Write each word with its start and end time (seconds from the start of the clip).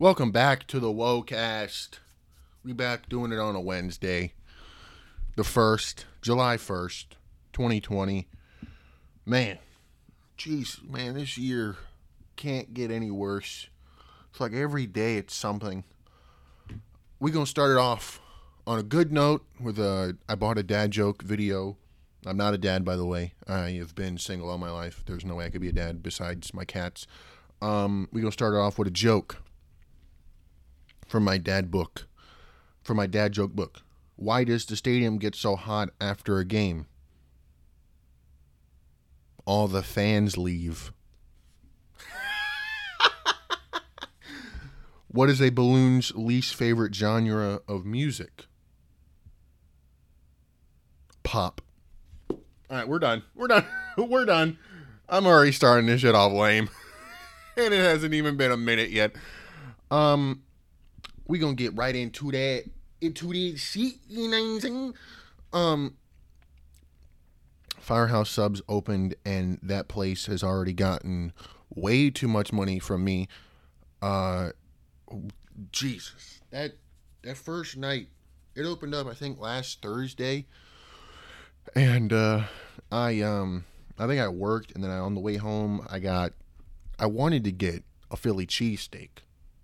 Welcome 0.00 0.30
back 0.30 0.68
to 0.68 0.78
the 0.78 0.92
Wocast. 0.92 1.98
We 2.62 2.72
back 2.72 3.08
doing 3.08 3.32
it 3.32 3.40
on 3.40 3.56
a 3.56 3.60
Wednesday. 3.60 4.34
The 5.34 5.42
first, 5.42 6.06
July 6.22 6.56
1st, 6.56 7.06
2020. 7.52 8.28
Man, 9.26 9.58
jeez, 10.38 10.88
man, 10.88 11.14
this 11.14 11.36
year 11.36 11.78
can't 12.36 12.72
get 12.72 12.92
any 12.92 13.10
worse. 13.10 13.70
It's 14.30 14.40
like 14.40 14.52
every 14.52 14.86
day 14.86 15.16
it's 15.16 15.34
something. 15.34 15.82
We're 17.18 17.32
to 17.46 17.50
start 17.50 17.72
it 17.72 17.78
off 17.78 18.20
on 18.68 18.78
a 18.78 18.84
good 18.84 19.10
note 19.12 19.44
with 19.60 19.80
a 19.80 20.16
I 20.28 20.36
bought 20.36 20.58
a 20.58 20.62
dad 20.62 20.92
joke 20.92 21.22
video. 21.22 21.76
I'm 22.24 22.36
not 22.36 22.54
a 22.54 22.58
dad, 22.58 22.84
by 22.84 22.94
the 22.94 23.04
way. 23.04 23.32
I 23.48 23.70
have 23.70 23.96
been 23.96 24.16
single 24.16 24.48
all 24.48 24.58
my 24.58 24.70
life. 24.70 25.02
There's 25.06 25.24
no 25.24 25.34
way 25.34 25.46
I 25.46 25.50
could 25.50 25.60
be 25.60 25.70
a 25.70 25.72
dad 25.72 26.04
besides 26.04 26.54
my 26.54 26.64
cats. 26.64 27.08
Um, 27.60 28.08
going 28.12 28.26
to 28.26 28.30
start 28.30 28.54
it 28.54 28.58
off 28.58 28.78
with 28.78 28.86
a 28.86 28.92
joke 28.92 29.42
from 31.08 31.24
my 31.24 31.38
dad 31.38 31.70
book, 31.70 32.06
from 32.82 32.98
my 32.98 33.06
dad 33.06 33.32
joke 33.32 33.52
book. 33.52 33.80
Why 34.16 34.44
does 34.44 34.66
the 34.66 34.76
stadium 34.76 35.18
get 35.18 35.34
so 35.34 35.56
hot 35.56 35.90
after 36.00 36.38
a 36.38 36.44
game? 36.44 36.86
All 39.44 39.66
the 39.66 39.82
fans 39.82 40.36
leave. 40.36 40.92
what 45.08 45.30
is 45.30 45.40
a 45.40 45.50
balloon's 45.50 46.14
least 46.14 46.54
favorite 46.54 46.94
genre 46.94 47.60
of 47.66 47.86
music? 47.86 48.46
Pop. 51.22 51.62
All 52.30 52.38
right, 52.70 52.88
we're 52.88 52.98
done. 52.98 53.22
We're 53.34 53.48
done. 53.48 53.64
we're 53.96 54.26
done. 54.26 54.58
I'm 55.08 55.26
already 55.26 55.52
starting 55.52 55.86
this 55.86 56.02
shit 56.02 56.14
off 56.14 56.32
lame. 56.32 56.68
and 57.56 57.72
it 57.72 57.78
hasn't 57.78 58.12
even 58.12 58.36
been 58.36 58.52
a 58.52 58.56
minute 58.56 58.90
yet. 58.90 59.12
Um, 59.90 60.42
we 61.28 61.38
gonna 61.38 61.54
get 61.54 61.76
right 61.76 61.94
into 61.94 62.32
that 62.32 62.64
into 63.00 63.28
the 63.28 63.56
seat. 63.56 64.00
You 64.08 64.28
know 64.28 64.42
what 64.42 64.54
I'm 64.54 64.60
saying? 64.60 64.94
Um, 65.52 65.96
Firehouse 67.78 68.30
Subs 68.30 68.60
opened, 68.68 69.14
and 69.24 69.58
that 69.62 69.88
place 69.88 70.26
has 70.26 70.42
already 70.42 70.72
gotten 70.72 71.32
way 71.74 72.10
too 72.10 72.28
much 72.28 72.52
money 72.52 72.78
from 72.78 73.04
me. 73.04 73.28
Uh, 74.02 74.50
Jesus, 75.70 76.40
that 76.50 76.72
that 77.22 77.36
first 77.36 77.76
night, 77.76 78.08
it 78.56 78.64
opened 78.64 78.94
up. 78.94 79.06
I 79.06 79.14
think 79.14 79.38
last 79.38 79.82
Thursday, 79.82 80.46
and 81.74 82.12
uh, 82.12 82.44
I 82.90 83.20
um, 83.20 83.64
I 83.98 84.06
think 84.06 84.20
I 84.20 84.28
worked, 84.28 84.72
and 84.72 84.82
then 84.82 84.90
I, 84.90 84.98
on 84.98 85.14
the 85.14 85.20
way 85.20 85.36
home, 85.36 85.86
I 85.90 85.98
got, 85.98 86.32
I 86.98 87.06
wanted 87.06 87.44
to 87.44 87.52
get 87.52 87.84
a 88.10 88.16
Philly 88.16 88.46
cheesesteak 88.46 89.10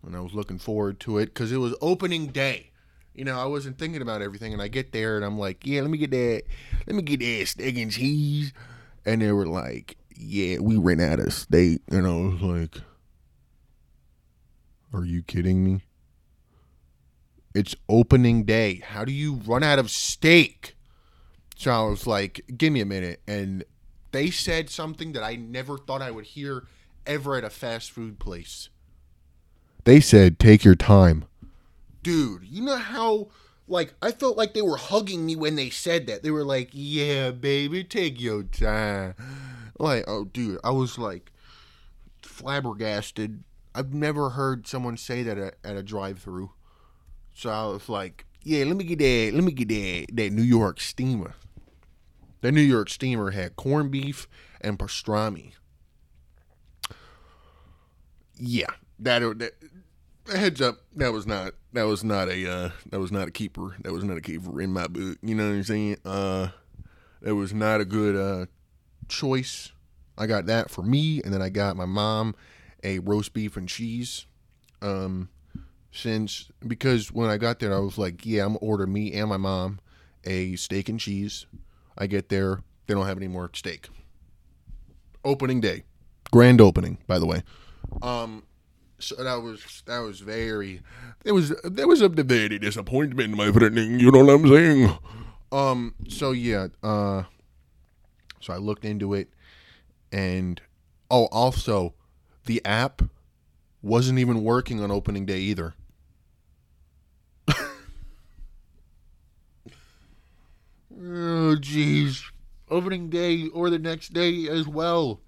and 0.07 0.17
I 0.17 0.21
was 0.21 0.35
looking 0.35 0.59
forward 0.59 1.01
to 1.01 1.19
it 1.19 1.27
because 1.27 1.53
it 1.53 1.59
was 1.59 1.75
opening 1.81 2.29
day. 2.29 2.71
You 3.15 3.25
know, 3.25 3.39
I 3.39 3.47
wasn't 3.47 3.79
thinking 3.79 4.03
about 4.03 4.23
everything, 4.23 4.53
and 4.53 4.61
I 4.61 4.69
get 4.69 4.93
there 4.93 5.17
and 5.17 5.25
I'm 5.25 5.39
like, 5.39 5.67
yeah, 5.67 5.81
let 5.83 5.91
me 5.91 5.99
get 5.99 6.11
that, 6.11 6.43
let 6.87 6.97
me 6.97 7.03
get 7.03 7.21
that 7.21 7.47
steak 7.47 7.79
and 7.79 7.93
cheese, 7.93 8.53
and 9.05 9.23
they 9.23 9.33
were 9.33 9.47
like, 9.47 9.97
yeah, 10.17 10.59
we 10.59 10.77
ran 10.77 11.01
out 11.01 11.21
of 11.21 11.33
steak, 11.33 11.81
and 11.91 12.07
I 12.07 12.11
was 12.11 12.41
like, 12.43 12.83
are 14.93 15.05
you 15.05 15.23
kidding 15.23 15.65
me? 15.65 15.83
It's 17.55 17.77
opening 17.89 18.45
day. 18.45 18.83
How 18.85 19.05
do 19.05 19.13
you 19.13 19.35
run 19.35 19.63
out 19.63 19.79
of 19.79 19.91
steak? 19.91 20.77
So 21.57 21.71
I 21.71 21.89
was 21.89 22.07
like, 22.07 22.41
give 22.57 22.73
me 22.73 22.81
a 22.81 22.87
minute. 22.87 23.21
And 23.29 23.65
they 24.11 24.31
said 24.31 24.71
something 24.71 25.13
that 25.13 25.23
I 25.23 25.37
never 25.37 25.79
thought 25.79 26.03
I 26.03 26.11
would 26.11 26.25
hear 26.25 26.65
ever 27.07 27.37
at 27.37 27.45
a 27.45 27.51
fast 27.51 27.93
food 27.93 28.19
place. 28.19 28.71
They 29.85 30.01
said, 30.01 30.39
take 30.39 30.65
your 30.65 30.75
time. 30.75 31.25
Dude, 32.03 32.45
you 32.45 32.63
know 32.63 32.77
how, 32.77 33.29
like, 33.69 33.95
I 34.03 34.13
felt 34.13 34.37
like 34.37 34.55
they 34.55 34.63
were 34.63 34.77
hugging 34.77 35.25
me 35.25 35.37
when 35.37 35.57
they 35.57 35.71
said 35.71 36.07
that. 36.07 36.23
They 36.23 36.31
were 36.31 36.45
like, 36.45 36.71
yeah, 36.73 37.31
baby, 37.31 37.85
take 37.85 38.21
your 38.21 38.43
time. 38.43 39.15
Like, 39.79 40.05
oh, 40.07 40.25
dude, 40.25 40.59
I 40.63 40.71
was 40.71 40.99
like 40.99 41.33
flabbergasted. 42.23 43.43
I've 43.75 43.93
never 43.93 44.31
heard 44.31 44.67
someone 44.67 44.97
say 44.97 45.23
that 45.23 45.39
at, 45.39 45.55
at 45.65 45.77
a 45.77 45.83
drive 45.83 46.19
through. 46.19 46.53
So 47.35 47.51
I 47.51 47.67
was 47.67 47.89
like, 47.89 48.27
yeah, 48.43 48.65
let 48.65 48.77
me 48.77 48.85
get 48.85 48.99
that, 48.99 49.33
let 49.35 49.43
me 49.43 49.53
get 49.53 49.69
that, 49.69 50.15
that 50.15 50.33
New 50.33 50.43
York 50.43 50.81
steamer. 50.81 51.35
That 52.43 52.53
New 52.53 52.61
York 52.61 52.91
steamer 52.91 53.31
had 53.31 53.57
corned 53.57 53.91
beef 53.91 54.29
and 54.61 54.79
pastrami. 54.79 55.53
Yeah, 58.37 58.71
that, 58.99 59.39
that 59.39 59.53
heads 60.29 60.61
up, 60.61 60.81
that 60.97 61.13
was 61.13 61.27
not 61.27 61.55
that 61.73 61.85
was 61.85 62.05
not 62.05 62.29
a 62.29 62.51
uh, 62.51 62.71
that 62.91 63.01
was 63.01 63.13
not 63.13 63.29
a 63.29 63.31
keeper. 63.31 63.77
That 63.83 63.93
was 63.93 64.05
not 64.05 64.17
a 64.17 64.21
keeper 64.21 64.61
in 64.61 64.73
my 64.73 64.87
book. 64.87 65.19
You 65.23 65.35
know 65.35 65.49
what 65.49 65.55
I'm 65.55 65.65
saying? 65.65 65.99
Uh, 66.05 66.49
that 67.23 67.35
was 67.35 67.53
not 67.53 67.81
a 67.81 67.85
good 67.85 68.17
uh, 68.17 68.47
choice. 69.09 69.73
I 70.17 70.27
got 70.27 70.47
that 70.47 70.71
for 70.71 70.83
me, 70.83 71.21
and 71.23 71.33
then 71.33 71.43
I 71.43 71.49
got 71.49 71.77
my 71.77 71.87
mom 71.87 72.35
a 72.83 72.99
roast 73.01 73.33
beef 73.33 73.57
and 73.57 73.69
cheese. 73.69 74.27
Um, 74.83 75.31
since 75.91 76.51
because 76.67 77.13
when 77.13 77.31
I 77.31 77.37
got 77.37 77.59
there, 77.59 77.75
I 77.75 77.79
was 77.79 77.99
like, 77.99 78.27
yeah, 78.27 78.43
I'm 78.45 78.55
gonna 78.55 78.59
order 78.59 78.87
me 78.87 79.13
and 79.13 79.29
my 79.29 79.37
mom 79.37 79.81
a 80.25 80.57
steak 80.57 80.89
and 80.89 81.01
cheese. 81.01 81.47
I 81.97 82.07
get 82.07 82.29
there, 82.29 82.63
they 82.87 82.95
don't 82.95 83.07
have 83.07 83.17
any 83.17 83.29
more 83.29 83.51
steak. 83.55 83.89
Opening 85.25 85.61
day, 85.61 85.85
grand 86.31 86.61
opening, 86.61 86.99
by 87.07 87.19
the 87.19 87.27
way. 87.27 87.43
Um, 88.03 88.43
so 88.99 89.17
that 89.17 89.43
was 89.43 89.83
that 89.87 89.99
was 89.99 90.21
very 90.21 90.81
there 91.25 91.35
was 91.35 91.55
there 91.65 91.89
was 91.89 92.01
a 92.01 92.09
very 92.09 92.59
disappointment, 92.59 93.37
my 93.37 93.51
friend. 93.51 93.77
You 93.77 94.11
know 94.11 94.25
what 94.25 94.35
I'm 94.35 94.49
saying? 94.49 94.99
Um. 95.51 95.95
So 96.09 96.33
yeah. 96.33 96.69
Uh. 96.83 97.25
So 98.41 98.53
I 98.53 98.59
looked 98.59 98.85
into 98.85 99.15
it, 99.15 99.31
and 100.13 100.61
oh, 101.11 101.27
also, 101.27 101.95
the 102.45 102.65
app 102.65 103.03
wasn't 103.83 104.19
even 104.19 104.45
working 104.45 104.83
on 104.83 104.91
opening 104.91 105.25
day 105.27 105.39
either. 105.39 105.75
oh, 107.49 107.57
jeez. 110.93 112.23
Opening 112.71 113.09
day 113.11 113.49
or 113.49 113.71
the 113.71 113.79
next 113.79 114.13
day 114.13 114.49
as 114.49 114.67
well. 114.67 115.21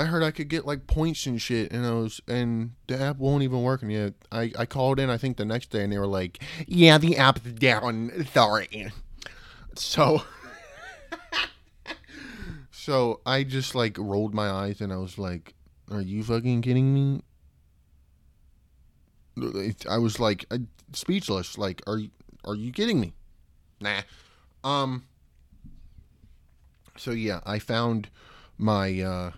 I 0.00 0.04
heard 0.06 0.22
I 0.22 0.30
could 0.30 0.48
get 0.48 0.64
like 0.64 0.86
points 0.86 1.26
and 1.26 1.40
shit, 1.40 1.70
and 1.72 1.84
I 1.84 1.90
was, 1.92 2.22
and 2.26 2.72
the 2.86 2.98
app 2.98 3.18
won't 3.18 3.42
even 3.42 3.62
work 3.62 3.82
And 3.82 3.92
yet. 3.92 4.14
I, 4.32 4.50
I 4.58 4.64
called 4.64 4.98
in, 4.98 5.10
I 5.10 5.18
think 5.18 5.36
the 5.36 5.44
next 5.44 5.68
day, 5.68 5.84
and 5.84 5.92
they 5.92 5.98
were 5.98 6.06
like, 6.06 6.42
"Yeah, 6.66 6.96
the 6.96 7.18
app's 7.18 7.42
down. 7.42 8.10
Sorry." 8.32 8.90
So, 9.76 10.22
so 12.70 13.20
I 13.26 13.44
just 13.44 13.74
like 13.74 13.98
rolled 13.98 14.32
my 14.34 14.48
eyes, 14.48 14.80
and 14.80 14.90
I 14.90 14.96
was 14.96 15.18
like, 15.18 15.54
"Are 15.90 16.00
you 16.00 16.24
fucking 16.24 16.62
kidding 16.62 16.94
me?" 16.94 17.22
I 19.86 19.98
was 19.98 20.18
like 20.18 20.46
speechless. 20.94 21.58
Like, 21.58 21.82
are 21.86 22.00
are 22.46 22.54
you 22.54 22.72
kidding 22.72 23.00
me? 23.00 23.12
Nah. 23.82 24.00
Um. 24.64 25.04
So 26.96 27.10
yeah, 27.10 27.40
I 27.44 27.58
found 27.58 28.08
my. 28.56 29.00
uh 29.02 29.32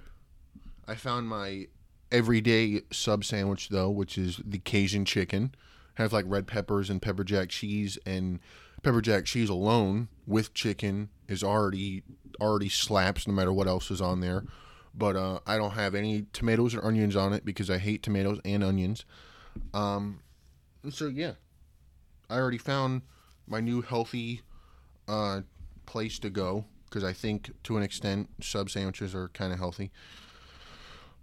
I 0.87 0.95
found 0.95 1.29
my 1.29 1.67
everyday 2.11 2.83
sub 2.91 3.25
sandwich 3.25 3.69
though, 3.69 3.91
which 3.91 4.19
is 4.19 4.41
the 4.45 4.59
Cajun 4.59 5.05
chicken. 5.05 5.55
Has 5.97 6.13
like 6.13 6.25
red 6.27 6.47
peppers 6.47 6.89
and 6.89 7.03
pepper 7.03 7.23
jack 7.23 7.51
cheese 7.51 7.99
and 8.07 8.41
pepper 8.83 9.03
jack 9.03 9.27
cheese 9.27 9.51
alone 9.51 10.09
with 10.27 10.55
chicken 10.55 11.11
is 11.29 11.43
already 11.43 12.03
already 12.41 12.69
slaps 12.69 13.27
no 13.27 13.35
matter 13.35 13.53
what 13.53 13.67
else 13.69 13.91
is 13.91 14.01
on 14.01 14.21
there. 14.21 14.45
But 14.95 15.17
uh, 15.17 15.41
I 15.47 15.57
don't 15.57 15.73
have 15.73 15.95
any 15.95 16.27
tomatoes 16.33 16.75
or 16.75 16.85
onions 16.85 17.17
on 17.17 17.33
it 17.33 17.45
because 17.45 17.71
I 17.71 17.79
hate 17.79 18.03
tomatoes 18.03 18.41
and 18.45 18.65
onions. 18.65 19.05
Um, 19.73 20.21
so 20.91 21.07
yeah, 21.07 21.33
I 22.29 22.37
already 22.37 22.59
found 22.59 23.03
my 23.47 23.61
new 23.61 23.83
healthy 23.83 24.43
uh, 25.09 25.43
place 25.87 26.19
to 26.21 26.31
go 26.31 26.65
because 26.85 27.05
I 27.05 27.13
think 27.13 27.51
to 27.65 27.77
an 27.77 27.83
extent 27.83 28.29
sub 28.41 28.71
sandwiches 28.71 29.15
are 29.15 29.29
kind 29.29 29.53
of 29.53 29.59
healthy. 29.59 29.91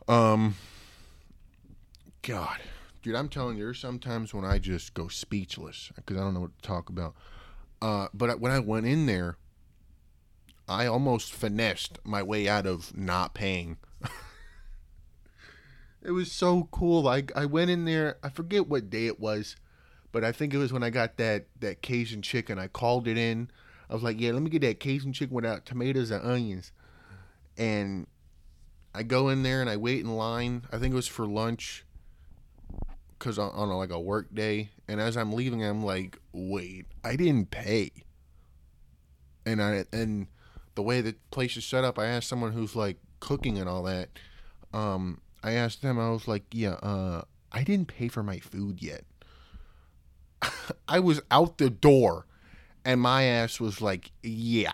Um, 0.10 0.56
God, 2.24 2.58
dude, 3.04 3.14
I'm 3.14 3.30
telling 3.30 3.58
you, 3.58 3.66
there's 3.66 3.80
sometimes 3.80 4.34
when 4.34 4.44
I 4.44 4.58
just 4.58 4.96
go 4.96 5.08
speechless 5.08 5.92
because 5.96 6.18
I 6.18 6.22
don't 6.22 6.34
know 6.34 6.40
what 6.40 6.60
to 6.60 6.68
talk 6.68 6.90
about. 6.90 7.14
Uh, 7.80 8.08
but 8.12 8.40
when 8.40 8.52
I 8.52 8.58
went 8.58 8.88
in 8.88 9.06
there, 9.06 9.38
I 10.68 10.88
almost 10.88 11.32
finessed 11.32 12.00
my 12.04 12.24
way 12.24 12.50
out 12.50 12.66
of 12.66 12.98
not 12.98 13.36
paying. 13.36 13.78
it 16.02 16.12
was 16.12 16.32
so 16.32 16.68
cool. 16.72 17.08
I 17.08 17.26
I 17.36 17.46
went 17.46 17.70
in 17.70 17.86
there. 17.86 18.18
I 18.24 18.30
forget 18.30 18.68
what 18.68 18.90
day 18.90 19.06
it 19.06 19.20
was, 19.20 19.58
but 20.12 20.24
I 20.24 20.32
think 20.32 20.56
it 20.56 20.58
was 20.58 20.74
when 20.74 20.84
I 20.84 20.90
got 20.90 21.18
that 21.18 21.46
that 21.60 21.84
Cajun 21.84 22.24
chicken. 22.24 22.58
I 22.58 22.68
called 22.68 23.08
it 23.08 23.18
in. 23.18 23.52
I 23.88 23.94
was 23.94 24.02
like, 24.02 24.20
"Yeah, 24.20 24.32
let 24.32 24.42
me 24.42 24.50
get 24.50 24.64
that 24.64 24.80
Cajun 24.80 25.14
chicken 25.14 25.36
without 25.36 25.68
tomatoes 25.68 26.10
and 26.10 26.26
onions." 26.26 26.72
And 27.58 28.08
I 28.94 29.04
go 29.04 29.30
in 29.30 29.44
there 29.44 29.62
and 29.62 29.70
I 29.70 29.78
wait 29.78 30.00
in 30.02 30.16
line. 30.16 30.64
I 30.72 30.78
think 30.78 30.94
it 30.94 30.96
was 30.96 31.08
for 31.08 31.28
lunch. 31.28 31.86
because 33.18 33.38
on, 33.38 33.52
on 33.52 33.70
like 33.70 33.92
a 33.92 34.00
work 34.00 34.34
day, 34.34 34.70
and 34.88 35.00
as 35.00 35.18
I'm 35.18 35.34
leaving, 35.34 35.64
I'm 35.64 35.84
like, 35.84 36.18
wait, 36.32 36.86
I 37.04 37.16
didn't 37.16 37.52
pay. 37.52 37.92
And 39.46 39.62
I 39.62 39.86
and 39.92 40.28
the 40.76 40.82
way 40.84 41.02
the 41.02 41.16
place 41.32 41.58
is 41.58 41.66
set 41.66 41.84
up, 41.84 42.00
I 42.00 42.06
asked 42.06 42.30
someone 42.30 42.54
who's 42.54 42.76
like 42.76 42.98
cooking 43.20 43.58
and 43.58 43.68
all 43.70 43.84
that. 43.84 44.10
Um, 44.74 45.22
I 45.44 45.54
asked 45.54 45.82
them, 45.82 46.00
I 46.00 46.10
was 46.10 46.28
like, 46.28 46.44
yeah, 46.52 46.74
uh, 46.74 47.24
I 47.52 47.64
didn't 47.64 47.88
pay 47.88 48.08
for 48.08 48.24
my 48.24 48.40
food 48.40 48.82
yet. 48.82 49.04
I 50.88 51.00
was 51.00 51.22
out 51.32 51.58
the 51.58 51.70
door, 51.70 52.26
and 52.86 53.02
my 53.02 53.24
ass 53.24 53.60
was 53.60 53.82
like, 53.82 54.12
yeah. 54.24 54.74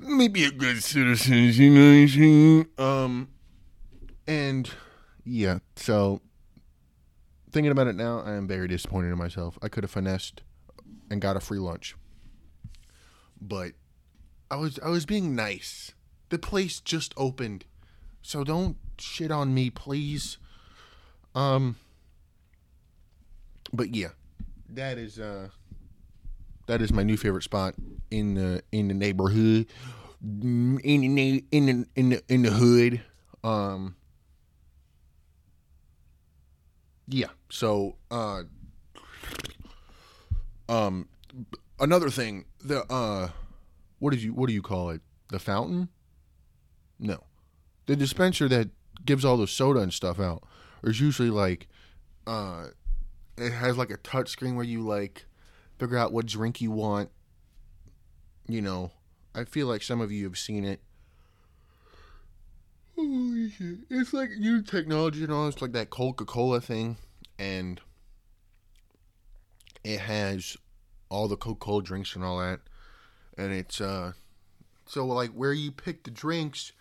Let 0.00 0.12
me 0.12 0.28
be 0.28 0.44
a 0.44 0.50
good 0.52 0.82
citizen, 0.82 1.36
you 1.36 1.70
know 1.70 1.80
what 1.80 1.96
I'm 1.96 2.08
saying? 2.08 2.66
Um, 2.78 3.28
and 4.28 4.70
yeah, 5.24 5.58
so 5.74 6.20
thinking 7.50 7.72
about 7.72 7.88
it 7.88 7.96
now, 7.96 8.20
I 8.20 8.34
am 8.34 8.46
very 8.46 8.68
disappointed 8.68 9.08
in 9.10 9.18
myself. 9.18 9.58
I 9.60 9.68
could 9.68 9.82
have 9.82 9.90
finessed 9.90 10.42
and 11.10 11.20
got 11.20 11.36
a 11.36 11.40
free 11.40 11.58
lunch, 11.58 11.96
but 13.40 13.72
I 14.50 14.56
was 14.56 14.78
I 14.84 14.88
was 14.88 15.04
being 15.04 15.34
nice. 15.34 15.92
The 16.28 16.38
place 16.38 16.78
just 16.78 17.12
opened, 17.16 17.64
so 18.22 18.44
don't 18.44 18.76
shit 18.98 19.32
on 19.32 19.52
me, 19.52 19.68
please. 19.68 20.38
Um, 21.34 21.76
but 23.72 23.94
yeah, 23.96 24.10
that 24.68 24.96
is 24.96 25.18
uh, 25.18 25.48
that 26.68 26.82
is 26.82 26.92
my 26.92 27.02
new 27.02 27.16
favorite 27.16 27.42
spot 27.42 27.74
in 28.10 28.34
the 28.34 28.62
in 28.70 28.88
the 28.88 28.94
neighborhood, 28.94 29.66
in 30.22 30.76
the 30.76 31.44
in 31.50 31.66
the 31.66 31.86
in 31.96 32.08
the 32.10 32.22
in 32.28 32.42
the 32.42 32.50
hood. 32.50 33.00
Um, 33.42 33.96
yeah. 37.08 37.28
So, 37.50 37.96
uh, 38.10 38.42
um, 40.68 41.08
another 41.80 42.10
thing, 42.10 42.44
the 42.62 42.84
uh, 42.92 43.30
what 43.98 44.10
did 44.10 44.22
you 44.22 44.34
what 44.34 44.46
do 44.46 44.52
you 44.52 44.62
call 44.62 44.90
it? 44.90 45.00
The 45.30 45.38
fountain? 45.38 45.88
No, 46.98 47.24
the 47.86 47.96
dispenser 47.96 48.48
that 48.48 48.68
gives 49.04 49.24
all 49.24 49.38
the 49.38 49.46
soda 49.46 49.80
and 49.80 49.92
stuff 49.92 50.20
out 50.20 50.42
is 50.82 51.00
usually 51.00 51.30
like, 51.30 51.68
uh, 52.26 52.66
it 53.38 53.52
has 53.52 53.78
like 53.78 53.90
a 53.90 53.96
touch 53.98 54.28
screen 54.28 54.54
where 54.56 54.64
you 54.64 54.82
like 54.82 55.24
figure 55.78 55.96
out 55.96 56.12
what 56.12 56.26
drink 56.26 56.60
you 56.60 56.70
want. 56.70 57.10
You 58.46 58.62
know, 58.62 58.92
I 59.34 59.44
feel 59.44 59.66
like 59.66 59.82
some 59.82 60.00
of 60.00 60.10
you 60.10 60.24
have 60.24 60.38
seen 60.38 60.64
it. 60.64 60.80
Holy 62.96 63.50
shit. 63.50 63.78
It's 63.90 64.12
like 64.12 64.30
new 64.38 64.62
technology 64.62 65.22
and 65.22 65.32
all. 65.32 65.48
It's 65.48 65.62
like 65.62 65.72
that 65.72 65.90
Coca 65.90 66.24
Cola 66.24 66.60
thing. 66.60 66.96
And 67.38 67.80
it 69.84 70.00
has 70.00 70.56
all 71.08 71.28
the 71.28 71.36
Coca 71.36 71.60
Cola 71.60 71.82
drinks 71.82 72.16
and 72.16 72.24
all 72.24 72.40
that. 72.40 72.60
And 73.36 73.52
it's, 73.52 73.80
uh, 73.80 74.12
so 74.86 75.06
like 75.06 75.30
where 75.30 75.52
you 75.52 75.70
pick 75.70 76.02
the 76.02 76.10
drinks, 76.10 76.72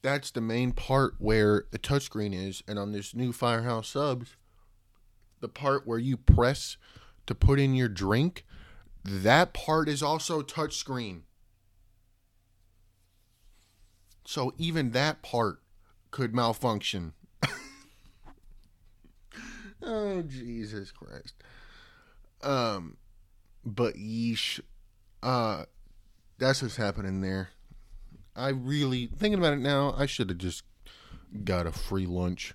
that's 0.00 0.30
the 0.30 0.40
main 0.40 0.72
part 0.72 1.16
where 1.18 1.64
the 1.72 1.78
touchscreen 1.78 2.32
is. 2.32 2.62
And 2.66 2.78
on 2.78 2.92
this 2.92 3.14
new 3.14 3.32
Firehouse 3.32 3.88
subs, 3.88 4.36
the 5.40 5.48
part 5.48 5.86
where 5.86 5.98
you 5.98 6.16
press 6.16 6.78
to 7.26 7.34
put 7.34 7.60
in 7.60 7.74
your 7.74 7.88
drink, 7.88 8.44
that 9.04 9.52
part 9.52 9.88
is 9.88 10.02
also 10.02 10.42
touchscreen. 10.42 11.22
So 14.24 14.52
even 14.58 14.90
that 14.92 15.22
part 15.22 15.60
could 16.10 16.34
malfunction. 16.34 17.14
oh 19.82 20.22
Jesus 20.22 20.92
Christ. 20.92 21.34
Um 22.42 22.96
but 23.64 23.94
yeesh. 23.94 24.60
Uh 25.22 25.64
that's 26.38 26.62
what's 26.62 26.76
happening 26.76 27.20
there. 27.20 27.50
I 28.36 28.50
really 28.50 29.06
thinking 29.06 29.38
about 29.38 29.54
it 29.54 29.60
now, 29.60 29.94
I 29.96 30.06
should 30.06 30.28
have 30.30 30.38
just 30.38 30.62
got 31.44 31.66
a 31.66 31.72
free 31.72 32.06
lunch. 32.06 32.54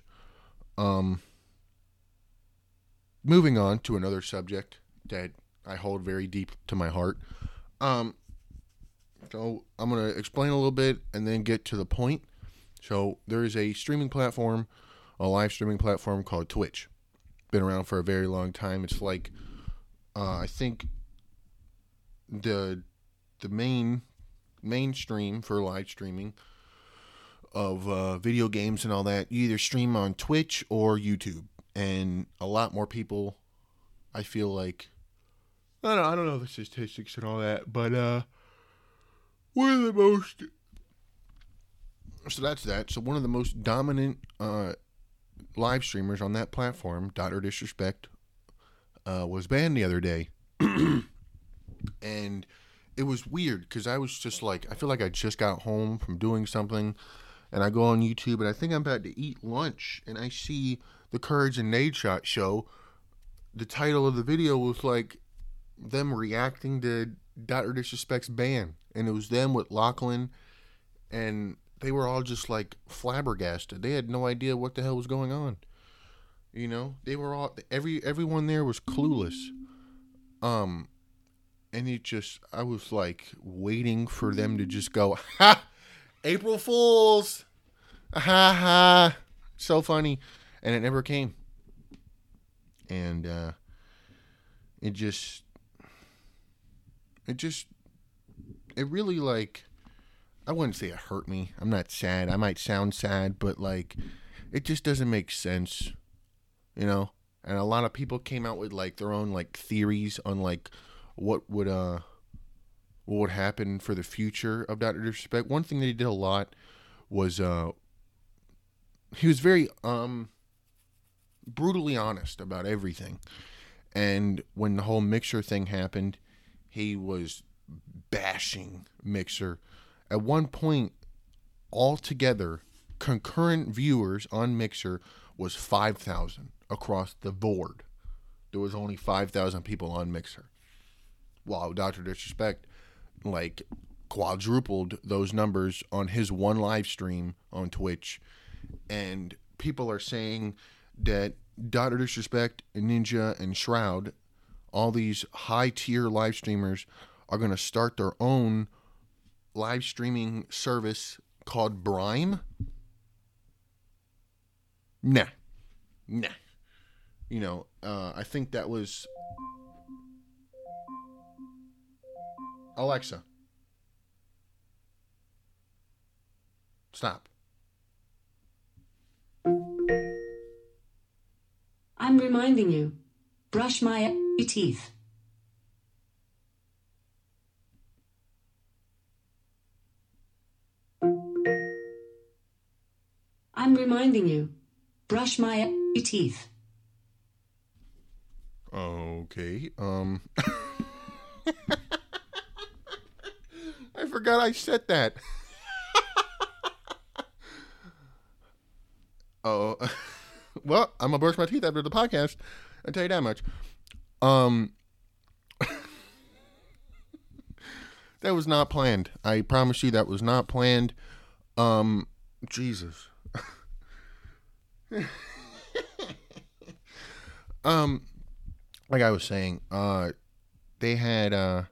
Um 0.78 1.20
moving 3.26 3.58
on 3.58 3.78
to 3.80 3.96
another 3.96 4.22
subject 4.22 4.78
that 5.08 5.32
I 5.66 5.76
hold 5.76 6.02
very 6.02 6.26
deep 6.26 6.52
to 6.68 6.76
my 6.76 6.88
heart. 6.88 7.18
Um 7.80 8.14
so 9.32 9.64
I'm 9.78 9.90
going 9.90 10.12
to 10.12 10.18
explain 10.18 10.50
a 10.50 10.54
little 10.54 10.70
bit 10.70 10.98
and 11.12 11.26
then 11.26 11.42
get 11.42 11.64
to 11.66 11.76
the 11.76 11.84
point. 11.84 12.22
So 12.80 13.18
there 13.26 13.42
is 13.42 13.56
a 13.56 13.72
streaming 13.72 14.08
platform, 14.08 14.68
a 15.18 15.26
live 15.26 15.52
streaming 15.52 15.78
platform 15.78 16.22
called 16.22 16.48
Twitch. 16.48 16.88
Been 17.50 17.62
around 17.62 17.84
for 17.84 17.98
a 17.98 18.04
very 18.04 18.26
long 18.26 18.52
time. 18.52 18.84
It's 18.84 19.00
like 19.00 19.30
uh, 20.14 20.38
I 20.38 20.46
think 20.46 20.86
the 22.28 22.82
the 23.40 23.48
main 23.48 24.02
mainstream 24.62 25.42
for 25.42 25.62
live 25.62 25.88
streaming 25.88 26.34
of 27.52 27.88
uh, 27.88 28.18
video 28.18 28.48
games 28.48 28.84
and 28.84 28.92
all 28.92 29.04
that. 29.04 29.30
You 29.30 29.44
either 29.44 29.58
stream 29.58 29.96
on 29.96 30.14
Twitch 30.14 30.64
or 30.68 30.98
YouTube, 30.98 31.44
and 31.76 32.26
a 32.40 32.46
lot 32.46 32.74
more 32.74 32.86
people. 32.86 33.36
I 34.14 34.22
feel 34.22 34.48
like 34.48 34.88
I 35.84 35.94
don't, 35.94 36.04
I 36.04 36.14
don't 36.16 36.26
know 36.26 36.38
the 36.38 36.48
statistics 36.48 37.16
and 37.16 37.24
all 37.24 37.38
that, 37.38 37.70
but 37.70 37.92
uh, 37.92 38.22
one 39.52 39.84
the 39.84 39.92
most 39.92 40.42
so 42.28 42.42
that's 42.42 42.64
that 42.64 42.90
so 42.90 43.00
one 43.00 43.16
of 43.16 43.22
the 43.22 43.28
most 43.28 43.62
dominant 43.62 44.18
uh, 44.40 44.72
live 45.56 45.84
streamers 45.84 46.20
on 46.20 46.32
that 46.32 46.50
platform 46.50 47.10
dr 47.14 47.40
disrespect 47.40 48.08
uh, 49.06 49.26
was 49.26 49.46
banned 49.46 49.76
the 49.76 49.84
other 49.84 50.00
day 50.00 50.28
and 52.02 52.46
it 52.96 53.04
was 53.04 53.26
weird 53.26 53.60
because 53.62 53.86
i 53.86 53.96
was 53.96 54.18
just 54.18 54.42
like 54.42 54.66
i 54.70 54.74
feel 54.74 54.88
like 54.88 55.02
i 55.02 55.08
just 55.08 55.38
got 55.38 55.62
home 55.62 55.98
from 55.98 56.18
doing 56.18 56.46
something 56.46 56.94
and 57.52 57.62
i 57.62 57.70
go 57.70 57.84
on 57.84 58.02
youtube 58.02 58.40
and 58.40 58.48
i 58.48 58.52
think 58.52 58.72
i'm 58.72 58.82
about 58.82 59.02
to 59.02 59.18
eat 59.18 59.42
lunch 59.44 60.02
and 60.06 60.18
i 60.18 60.28
see 60.28 60.80
the 61.10 61.18
courage 61.18 61.58
and 61.58 61.72
Nadeshot 61.72 62.24
show 62.24 62.66
the 63.56 63.64
title 63.64 64.06
of 64.06 64.14
the 64.14 64.22
video 64.22 64.58
was 64.58 64.84
like 64.84 65.16
them 65.78 66.12
reacting 66.12 66.80
to 66.82 67.12
Dr. 67.44 67.72
Disrespect's 67.72 68.28
ban, 68.28 68.74
and 68.94 69.08
it 69.08 69.12
was 69.12 69.30
them 69.30 69.54
with 69.54 69.70
Lachlan, 69.70 70.30
and 71.10 71.56
they 71.80 71.90
were 71.90 72.06
all 72.06 72.22
just 72.22 72.50
like 72.50 72.76
flabbergasted. 72.86 73.82
They 73.82 73.92
had 73.92 74.10
no 74.10 74.26
idea 74.26 74.56
what 74.56 74.74
the 74.74 74.82
hell 74.82 74.96
was 74.96 75.06
going 75.06 75.32
on. 75.32 75.56
You 76.52 76.68
know, 76.68 76.96
they 77.04 77.16
were 77.16 77.34
all 77.34 77.56
every 77.70 78.02
everyone 78.04 78.46
there 78.46 78.64
was 78.64 78.80
clueless. 78.80 79.36
Um, 80.42 80.88
and 81.72 81.88
it 81.88 82.02
just 82.02 82.40
I 82.52 82.62
was 82.62 82.92
like 82.92 83.28
waiting 83.42 84.06
for 84.06 84.34
them 84.34 84.58
to 84.58 84.66
just 84.66 84.92
go, 84.92 85.18
ha, 85.38 85.64
April 86.24 86.58
Fools, 86.58 87.44
ha 88.12 88.20
ha, 88.20 89.16
so 89.56 89.82
funny, 89.82 90.18
and 90.62 90.74
it 90.74 90.80
never 90.80 91.02
came. 91.02 91.34
And 92.88 93.26
uh, 93.26 93.52
it 94.80 94.92
just 94.92 95.42
it 97.26 97.36
just 97.36 97.66
it 98.76 98.88
really 98.88 99.18
like 99.18 99.64
I 100.46 100.52
wouldn't 100.52 100.76
say 100.76 100.88
it 100.88 100.96
hurt 100.96 101.26
me. 101.26 101.52
I'm 101.58 101.70
not 101.70 101.90
sad. 101.90 102.28
I 102.28 102.36
might 102.36 102.58
sound 102.58 102.94
sad, 102.94 103.38
but 103.38 103.58
like 103.58 103.96
it 104.52 104.64
just 104.64 104.84
doesn't 104.84 105.10
make 105.10 105.30
sense. 105.30 105.92
You 106.76 106.86
know? 106.86 107.10
And 107.42 107.58
a 107.58 107.64
lot 107.64 107.84
of 107.84 107.92
people 107.92 108.18
came 108.18 108.44
out 108.44 108.58
with 108.58 108.72
like 108.72 108.96
their 108.96 109.12
own 109.12 109.32
like 109.32 109.56
theories 109.56 110.20
on 110.24 110.40
like 110.40 110.70
what 111.14 111.48
would 111.48 111.68
uh 111.68 112.00
what 113.04 113.18
would 113.18 113.30
happen 113.30 113.78
for 113.78 113.94
the 113.94 114.02
future 114.02 114.64
of 114.64 114.80
Dr. 114.80 114.98
Disrespect. 114.98 115.48
One 115.48 115.62
thing 115.62 115.80
that 115.80 115.86
he 115.86 115.92
did 115.92 116.06
a 116.06 116.12
lot 116.12 116.54
was 117.08 117.40
uh 117.40 117.70
he 119.16 119.28
was 119.28 119.40
very 119.40 119.68
um 119.82 120.28
brutally 121.46 121.96
honest 121.96 122.40
about 122.40 122.66
everything. 122.66 123.18
And 123.94 124.42
when 124.54 124.76
the 124.76 124.82
whole 124.82 125.00
mixer 125.00 125.42
thing 125.42 125.66
happened, 125.66 126.18
he 126.68 126.96
was 126.96 127.42
bashing 128.10 128.86
Mixer. 129.02 129.58
At 130.10 130.22
one 130.22 130.46
point, 130.48 130.92
altogether, 131.72 132.60
concurrent 132.98 133.68
viewers 133.68 134.26
on 134.30 134.56
Mixer 134.56 135.00
was 135.38 135.54
5,000 135.54 136.50
across 136.70 137.14
the 137.20 137.32
board. 137.32 137.82
There 138.52 138.60
was 138.60 138.74
only 138.74 138.96
5,000 138.96 139.62
people 139.62 139.90
on 139.90 140.12
Mixer. 140.12 140.46
Wow, 141.44 141.72
Dr. 141.72 142.02
Disrespect, 142.02 142.66
like, 143.24 143.62
quadrupled 144.08 144.98
those 145.02 145.32
numbers 145.32 145.82
on 145.90 146.08
his 146.08 146.30
one 146.30 146.58
live 146.58 146.86
stream 146.86 147.34
on 147.52 147.70
Twitch. 147.70 148.20
And 148.88 149.36
people 149.58 149.90
are 149.90 149.98
saying 149.98 150.54
that 150.98 151.34
Dr. 151.70 151.98
Disrespect, 151.98 152.62
and 152.74 152.90
Ninja, 152.90 153.38
and 153.40 153.56
Shroud 153.56 154.12
all 154.72 154.92
these 154.92 155.24
high 155.32 155.70
tier 155.70 156.02
live 156.02 156.34
streamers 156.34 156.84
are 157.30 157.38
going 157.38 157.50
to 157.50 157.56
start 157.56 157.96
their 157.96 158.12
own 158.20 158.68
live 159.54 159.82
streaming 159.82 160.44
service 160.50 161.18
called 161.46 161.82
Brime. 161.82 162.40
Nah. 165.02 165.24
Nah. 166.06 166.28
you 167.30 167.40
know, 167.40 167.66
uh, 167.82 168.12
I 168.14 168.22
think 168.22 168.50
that 168.50 168.68
was 168.68 169.06
Alexa. 172.76 173.24
Stop. 176.92 177.28
I'm 181.98 182.18
reminding 182.18 182.70
you. 182.70 182.92
Brush 183.50 183.80
my 183.80 184.14
teeth. 184.46 184.90
I'm 193.54 193.74
reminding 193.74 194.28
you. 194.28 194.50
Brush 195.08 195.38
my 195.38 195.72
teeth. 195.96 196.48
Okay. 198.72 199.70
Um. 199.78 200.20
I 203.96 204.06
forgot 204.10 204.40
I 204.40 204.52
said 204.52 204.86
that. 204.88 205.14
oh. 209.44 209.76
well, 210.64 210.92
I'm 211.00 211.10
gonna 211.10 211.18
brush 211.18 211.38
my 211.38 211.46
teeth 211.46 211.64
after 211.64 211.82
the 211.82 211.90
podcast. 211.90 212.36
I 212.86 212.90
tell 212.90 213.04
you 213.04 213.08
that 213.08 213.22
much. 213.22 213.42
Um. 214.22 214.72
that 218.20 218.34
was 218.34 218.46
not 218.46 218.70
planned. 218.70 219.10
I 219.24 219.42
promise 219.42 219.82
you 219.82 219.90
that 219.92 220.06
was 220.06 220.22
not 220.22 220.48
planned. 220.48 220.94
Um. 221.56 222.06
Jesus. 222.48 223.08
um 227.64 228.02
like 228.88 229.02
I 229.02 229.10
was 229.10 229.24
saying, 229.24 229.60
uh, 229.70 230.12
they 230.80 230.96
had 230.96 231.32
uh, 231.32 231.62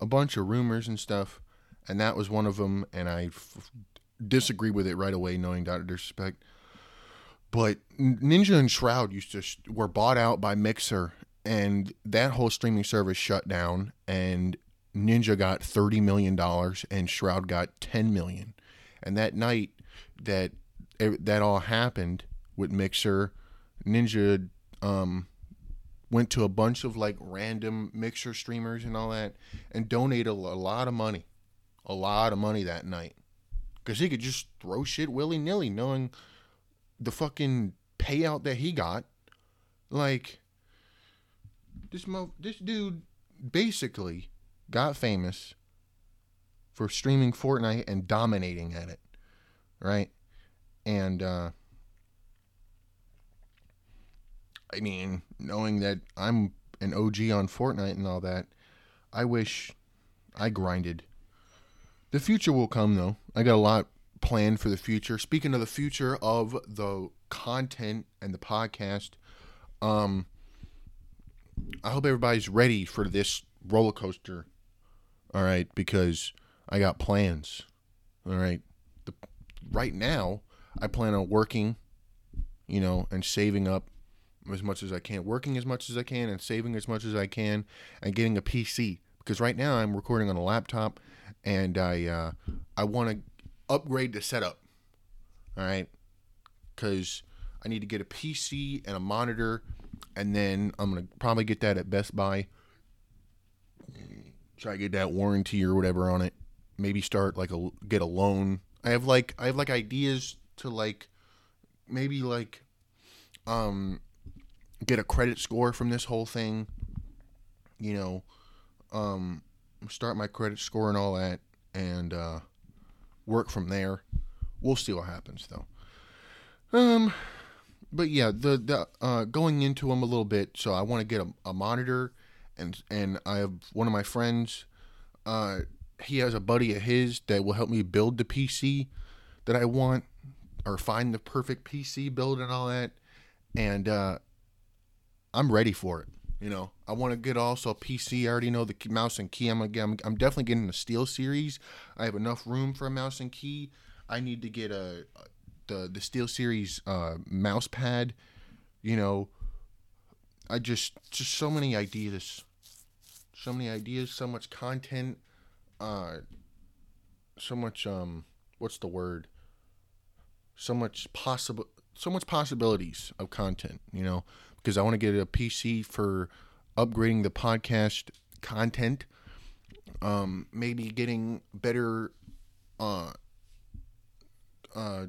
a 0.00 0.06
bunch 0.06 0.36
of 0.36 0.48
rumors 0.48 0.88
and 0.88 0.98
stuff, 0.98 1.40
and 1.88 2.00
that 2.00 2.16
was 2.16 2.28
one 2.28 2.46
of 2.46 2.56
them. 2.56 2.84
And 2.92 3.08
I 3.08 3.26
f- 3.26 3.70
disagree 4.26 4.70
with 4.70 4.86
it 4.86 4.96
right 4.96 5.14
away, 5.14 5.38
knowing 5.38 5.64
Doctor 5.64 5.84
Disrespect. 5.84 6.44
But 7.50 7.78
Ninja 7.98 8.58
and 8.58 8.70
Shroud 8.70 9.12
used 9.12 9.32
to 9.32 9.42
sh- 9.42 9.58
were 9.68 9.88
bought 9.88 10.18
out 10.18 10.40
by 10.40 10.54
Mixer, 10.54 11.14
and 11.44 11.92
that 12.04 12.32
whole 12.32 12.50
streaming 12.50 12.84
service 12.84 13.16
shut 13.16 13.48
down. 13.48 13.92
And 14.06 14.56
Ninja 14.94 15.36
got 15.36 15.62
thirty 15.62 16.00
million 16.00 16.36
dollars, 16.36 16.84
and 16.90 17.08
Shroud 17.08 17.48
got 17.48 17.80
ten 17.80 18.12
million. 18.12 18.54
And 19.02 19.16
that 19.16 19.34
night 19.34 19.70
that 20.22 20.52
that 20.98 21.42
all 21.42 21.60
happened 21.60 22.24
with 22.56 22.72
Mixer, 22.72 23.32
Ninja 23.86 24.48
um, 24.82 25.26
went 26.10 26.30
to 26.30 26.44
a 26.44 26.48
bunch 26.48 26.84
of 26.84 26.96
like 26.96 27.16
random 27.20 27.90
mixer 27.94 28.34
streamers 28.34 28.84
and 28.84 28.96
all 28.96 29.10
that 29.10 29.34
and 29.72 29.88
donated 29.88 30.26
a 30.26 30.32
lot 30.32 30.88
of 30.88 30.94
money 30.94 31.26
a 31.86 31.94
lot 31.94 32.32
of 32.32 32.38
money 32.38 32.62
that 32.64 32.84
night 32.84 33.14
because 33.76 33.98
he 33.98 34.08
could 34.08 34.20
just 34.20 34.46
throw 34.60 34.84
shit 34.84 35.08
willy-nilly 35.08 35.70
knowing 35.70 36.10
the 37.00 37.10
fucking 37.10 37.72
payout 37.98 38.44
that 38.44 38.56
he 38.56 38.72
got 38.72 39.04
like 39.90 40.40
this 41.90 42.06
mo- 42.06 42.32
this 42.38 42.56
dude 42.56 43.02
basically 43.52 44.30
got 44.70 44.96
famous 44.96 45.54
for 46.72 46.88
streaming 46.88 47.32
Fortnite 47.32 47.84
and 47.88 48.06
dominating 48.06 48.74
at 48.74 48.88
it 48.88 49.00
right 49.80 50.10
and 50.84 51.22
uh 51.22 51.50
I 54.72 54.80
mean, 54.80 55.22
knowing 55.38 55.80
that 55.80 56.00
I'm 56.16 56.52
an 56.80 56.92
OG 56.92 57.30
on 57.30 57.48
Fortnite 57.48 57.92
and 57.92 58.06
all 58.06 58.20
that, 58.20 58.46
I 59.12 59.24
wish 59.24 59.72
I 60.36 60.50
grinded. 60.50 61.04
The 62.10 62.20
future 62.20 62.52
will 62.52 62.68
come 62.68 62.96
though. 62.96 63.16
I 63.34 63.42
got 63.42 63.54
a 63.54 63.56
lot 63.56 63.86
planned 64.20 64.60
for 64.60 64.68
the 64.68 64.76
future. 64.76 65.18
Speaking 65.18 65.54
of 65.54 65.60
the 65.60 65.66
future 65.66 66.16
of 66.22 66.56
the 66.66 67.10
content 67.30 68.06
and 68.20 68.32
the 68.32 68.38
podcast, 68.38 69.10
um 69.80 70.26
I 71.82 71.90
hope 71.90 72.06
everybody's 72.06 72.48
ready 72.48 72.84
for 72.84 73.08
this 73.08 73.42
roller 73.66 73.92
coaster. 73.92 74.46
All 75.34 75.42
right, 75.42 75.68
because 75.74 76.32
I 76.68 76.78
got 76.78 76.98
plans. 76.98 77.62
All 78.26 78.36
right. 78.36 78.60
The, 79.04 79.14
right 79.70 79.94
now, 79.94 80.42
I 80.80 80.86
plan 80.86 81.14
on 81.14 81.28
working, 81.28 81.76
you 82.66 82.80
know, 82.80 83.06
and 83.10 83.24
saving 83.24 83.68
up 83.68 83.90
as 84.52 84.62
much 84.62 84.82
as 84.82 84.92
I 84.92 85.00
can, 85.00 85.24
working 85.24 85.56
as 85.56 85.66
much 85.66 85.90
as 85.90 85.96
I 85.96 86.02
can, 86.02 86.28
and 86.28 86.40
saving 86.40 86.74
as 86.74 86.88
much 86.88 87.04
as 87.04 87.14
I 87.14 87.26
can, 87.26 87.64
and 88.02 88.14
getting 88.14 88.38
a 88.38 88.42
PC. 88.42 89.00
Because 89.18 89.40
right 89.40 89.56
now 89.56 89.76
I'm 89.76 89.94
recording 89.94 90.30
on 90.30 90.36
a 90.36 90.42
laptop, 90.42 91.00
and 91.44 91.76
I 91.76 92.06
uh, 92.06 92.32
I 92.76 92.84
want 92.84 93.10
to 93.10 93.18
upgrade 93.68 94.12
the 94.12 94.22
setup. 94.22 94.58
All 95.56 95.64
right, 95.64 95.88
because 96.74 97.22
I 97.64 97.68
need 97.68 97.80
to 97.80 97.86
get 97.86 98.00
a 98.00 98.04
PC 98.04 98.86
and 98.86 98.96
a 98.96 99.00
monitor, 99.00 99.62
and 100.14 100.34
then 100.34 100.72
I'm 100.78 100.90
gonna 100.90 101.06
probably 101.18 101.44
get 101.44 101.60
that 101.60 101.76
at 101.76 101.90
Best 101.90 102.14
Buy. 102.14 102.46
Try 104.56 104.72
to 104.72 104.78
get 104.78 104.92
that 104.92 105.12
warranty 105.12 105.64
or 105.64 105.74
whatever 105.74 106.10
on 106.10 106.20
it. 106.20 106.34
Maybe 106.76 107.00
start 107.00 107.36
like 107.36 107.52
a 107.52 107.70
get 107.88 108.02
a 108.02 108.06
loan. 108.06 108.60
I 108.84 108.90
have 108.90 109.04
like 109.04 109.34
I 109.38 109.46
have 109.46 109.56
like 109.56 109.70
ideas 109.70 110.36
to 110.56 110.68
like 110.68 111.08
maybe 111.88 112.22
like 112.22 112.62
um 113.46 114.00
get 114.84 114.98
a 114.98 115.04
credit 115.04 115.38
score 115.38 115.72
from 115.72 115.90
this 115.90 116.04
whole 116.04 116.26
thing. 116.26 116.66
You 117.78 117.94
know, 117.94 118.22
um, 118.92 119.42
start 119.88 120.16
my 120.16 120.26
credit 120.26 120.58
score 120.58 120.88
and 120.88 120.98
all 120.98 121.14
that, 121.14 121.40
and 121.74 122.12
uh, 122.12 122.40
work 123.28 123.50
from 123.50 123.68
there. 123.68 124.02
We'll 124.60 124.76
see 124.76 124.92
what 124.92 125.06
happens 125.06 125.46
though. 125.48 125.66
Um, 126.72 127.12
but 127.92 128.10
yeah, 128.10 128.30
the 128.34 128.56
the 128.58 128.88
uh, 129.00 129.24
going 129.24 129.62
into 129.62 129.88
them 129.88 130.02
a 130.02 130.06
little 130.06 130.24
bit. 130.24 130.50
So 130.56 130.72
I 130.72 130.82
want 130.82 131.00
to 131.00 131.06
get 131.06 131.20
a, 131.20 131.28
a 131.44 131.52
monitor, 131.52 132.12
and 132.56 132.82
and 132.90 133.18
I 133.24 133.38
have 133.38 133.52
one 133.72 133.86
of 133.86 133.92
my 133.92 134.02
friends. 134.02 134.64
Uh, 135.24 135.60
he 136.02 136.18
has 136.18 136.34
a 136.34 136.40
buddy 136.40 136.74
of 136.74 136.82
his 136.82 137.20
that 137.26 137.44
will 137.44 137.54
help 137.54 137.70
me 137.70 137.82
build 137.82 138.18
the 138.18 138.24
PC 138.24 138.86
that 139.44 139.56
I 139.56 139.64
want, 139.64 140.04
or 140.64 140.78
find 140.78 141.12
the 141.12 141.18
perfect 141.18 141.70
PC 141.70 142.14
build 142.14 142.40
and 142.40 142.50
all 142.50 142.68
that. 142.68 142.92
And 143.56 143.88
uh, 143.88 144.18
I'm 145.32 145.50
ready 145.50 145.72
for 145.72 146.02
it. 146.02 146.08
You 146.40 146.50
know, 146.50 146.70
I 146.86 146.92
want 146.92 147.12
to 147.12 147.16
get 147.16 147.36
also 147.36 147.70
a 147.70 147.74
PC. 147.74 148.24
I 148.24 148.28
already 148.28 148.50
know 148.50 148.64
the 148.64 148.76
mouse 148.88 149.18
and 149.18 149.30
key. 149.30 149.48
I'm 149.48 149.60
I'm, 149.60 149.96
I'm 150.04 150.14
definitely 150.14 150.44
getting 150.44 150.68
the 150.68 150.72
SteelSeries. 150.72 151.58
I 151.96 152.04
have 152.04 152.14
enough 152.14 152.46
room 152.46 152.74
for 152.74 152.86
a 152.86 152.90
mouse 152.90 153.18
and 153.18 153.32
key. 153.32 153.70
I 154.08 154.20
need 154.20 154.42
to 154.42 154.48
get 154.48 154.70
a 154.70 155.06
the 155.66 155.88
the 155.92 156.00
SteelSeries 156.00 156.80
uh, 156.86 157.18
mouse 157.26 157.66
pad. 157.66 158.14
You 158.82 158.96
know, 158.96 159.28
I 160.48 160.58
just 160.58 160.92
just 161.10 161.34
so 161.34 161.50
many 161.50 161.74
ideas, 161.74 162.44
so 163.34 163.52
many 163.52 163.68
ideas, 163.68 164.10
so 164.10 164.26
much 164.26 164.48
content, 164.48 165.18
uh, 165.80 166.18
so 167.36 167.56
much 167.56 167.86
um, 167.86 168.24
what's 168.58 168.78
the 168.78 168.86
word? 168.86 169.28
So 170.56 170.74
much 170.74 171.12
possible, 171.12 171.66
so 171.94 172.10
much 172.10 172.26
possibilities 172.26 173.12
of 173.18 173.30
content. 173.30 173.80
You 173.92 174.02
know, 174.04 174.24
because 174.68 174.76
I 174.76 174.82
want 174.82 174.92
to 174.92 174.98
get 174.98 175.18
a 175.18 175.24
PC 175.24 175.82
for 175.82 176.28
upgrading 176.76 177.22
the 177.22 177.30
podcast 177.30 178.10
content. 178.42 179.06
Um, 180.02 180.46
maybe 180.52 180.88
getting 180.88 181.40
better 181.54 182.12
uh, 182.78 183.12
uh, 184.76 185.06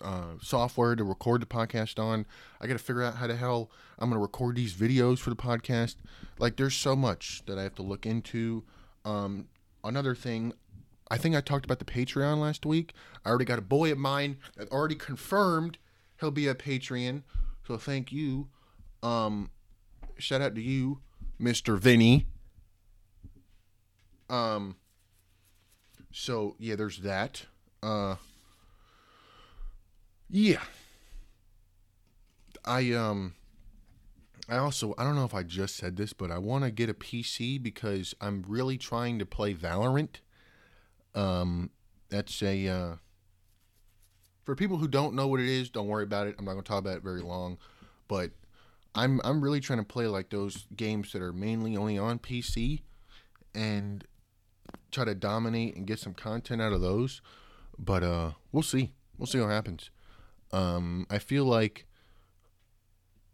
uh, 0.00 0.34
software 0.40 0.94
to 0.94 1.02
record 1.02 1.42
the 1.42 1.46
podcast 1.46 1.98
on. 2.00 2.26
I 2.60 2.68
got 2.68 2.74
to 2.74 2.78
figure 2.78 3.02
out 3.02 3.16
how 3.16 3.26
the 3.26 3.34
hell 3.34 3.72
I'm 3.98 4.08
going 4.08 4.20
to 4.20 4.22
record 4.22 4.54
these 4.54 4.72
videos 4.72 5.18
for 5.18 5.30
the 5.30 5.36
podcast. 5.36 5.96
Like, 6.38 6.54
there's 6.54 6.76
so 6.76 6.94
much 6.94 7.42
that 7.46 7.58
I 7.58 7.64
have 7.64 7.74
to 7.74 7.82
look 7.82 8.06
into. 8.06 8.62
Um, 9.04 9.48
another 9.82 10.14
thing, 10.14 10.52
I 11.10 11.18
think 11.18 11.34
I 11.34 11.40
talked 11.40 11.64
about 11.64 11.80
the 11.80 11.84
Patreon 11.84 12.38
last 12.38 12.64
week. 12.64 12.92
I 13.24 13.30
already 13.30 13.46
got 13.46 13.58
a 13.58 13.62
boy 13.62 13.90
of 13.90 13.98
mine 13.98 14.36
that 14.56 14.70
already 14.70 14.94
confirmed 14.94 15.78
he'll 16.20 16.30
be 16.30 16.46
a 16.46 16.54
Patreon. 16.54 17.24
So 17.66 17.76
thank 17.78 18.12
you 18.12 18.46
um, 19.02 19.50
shout 20.18 20.40
out 20.40 20.54
to 20.54 20.62
you, 20.62 21.00
Mister 21.38 21.76
Vinny. 21.76 22.26
Um. 24.28 24.76
So 26.12 26.56
yeah, 26.58 26.76
there's 26.76 26.98
that. 27.00 27.46
Uh. 27.82 28.16
Yeah. 30.28 30.62
I 32.64 32.92
um. 32.92 33.34
I 34.48 34.56
also 34.56 34.94
I 34.98 35.04
don't 35.04 35.14
know 35.14 35.24
if 35.24 35.34
I 35.34 35.42
just 35.42 35.76
said 35.76 35.96
this, 35.96 36.12
but 36.12 36.30
I 36.30 36.38
want 36.38 36.64
to 36.64 36.70
get 36.70 36.90
a 36.90 36.94
PC 36.94 37.62
because 37.62 38.14
I'm 38.20 38.44
really 38.46 38.76
trying 38.76 39.18
to 39.18 39.26
play 39.26 39.54
Valorant. 39.54 40.16
Um, 41.14 41.70
that's 42.08 42.42
a 42.42 42.68
uh, 42.68 42.94
for 44.44 44.54
people 44.56 44.78
who 44.78 44.88
don't 44.88 45.14
know 45.14 45.28
what 45.28 45.40
it 45.40 45.48
is, 45.48 45.70
don't 45.70 45.86
worry 45.86 46.04
about 46.04 46.26
it. 46.26 46.34
I'm 46.38 46.44
not 46.44 46.52
going 46.52 46.64
to 46.64 46.68
talk 46.68 46.80
about 46.80 46.96
it 46.96 47.02
very 47.02 47.22
long, 47.22 47.58
but 48.08 48.32
I'm 48.94 49.20
I'm 49.24 49.42
really 49.42 49.60
trying 49.60 49.78
to 49.78 49.84
play 49.84 50.06
like 50.06 50.30
those 50.30 50.66
games 50.76 51.12
that 51.12 51.22
are 51.22 51.32
mainly 51.32 51.76
only 51.76 51.98
on 51.98 52.18
PC 52.18 52.82
and 53.54 54.06
try 54.90 55.04
to 55.04 55.14
dominate 55.14 55.76
and 55.76 55.86
get 55.86 55.98
some 55.98 56.14
content 56.14 56.60
out 56.60 56.72
of 56.72 56.80
those. 56.80 57.22
But 57.78 58.02
uh 58.02 58.32
we'll 58.50 58.62
see. 58.62 58.92
We'll 59.16 59.26
see 59.26 59.40
what 59.40 59.50
happens. 59.50 59.90
Um 60.52 61.06
I 61.10 61.18
feel 61.18 61.44
like 61.44 61.86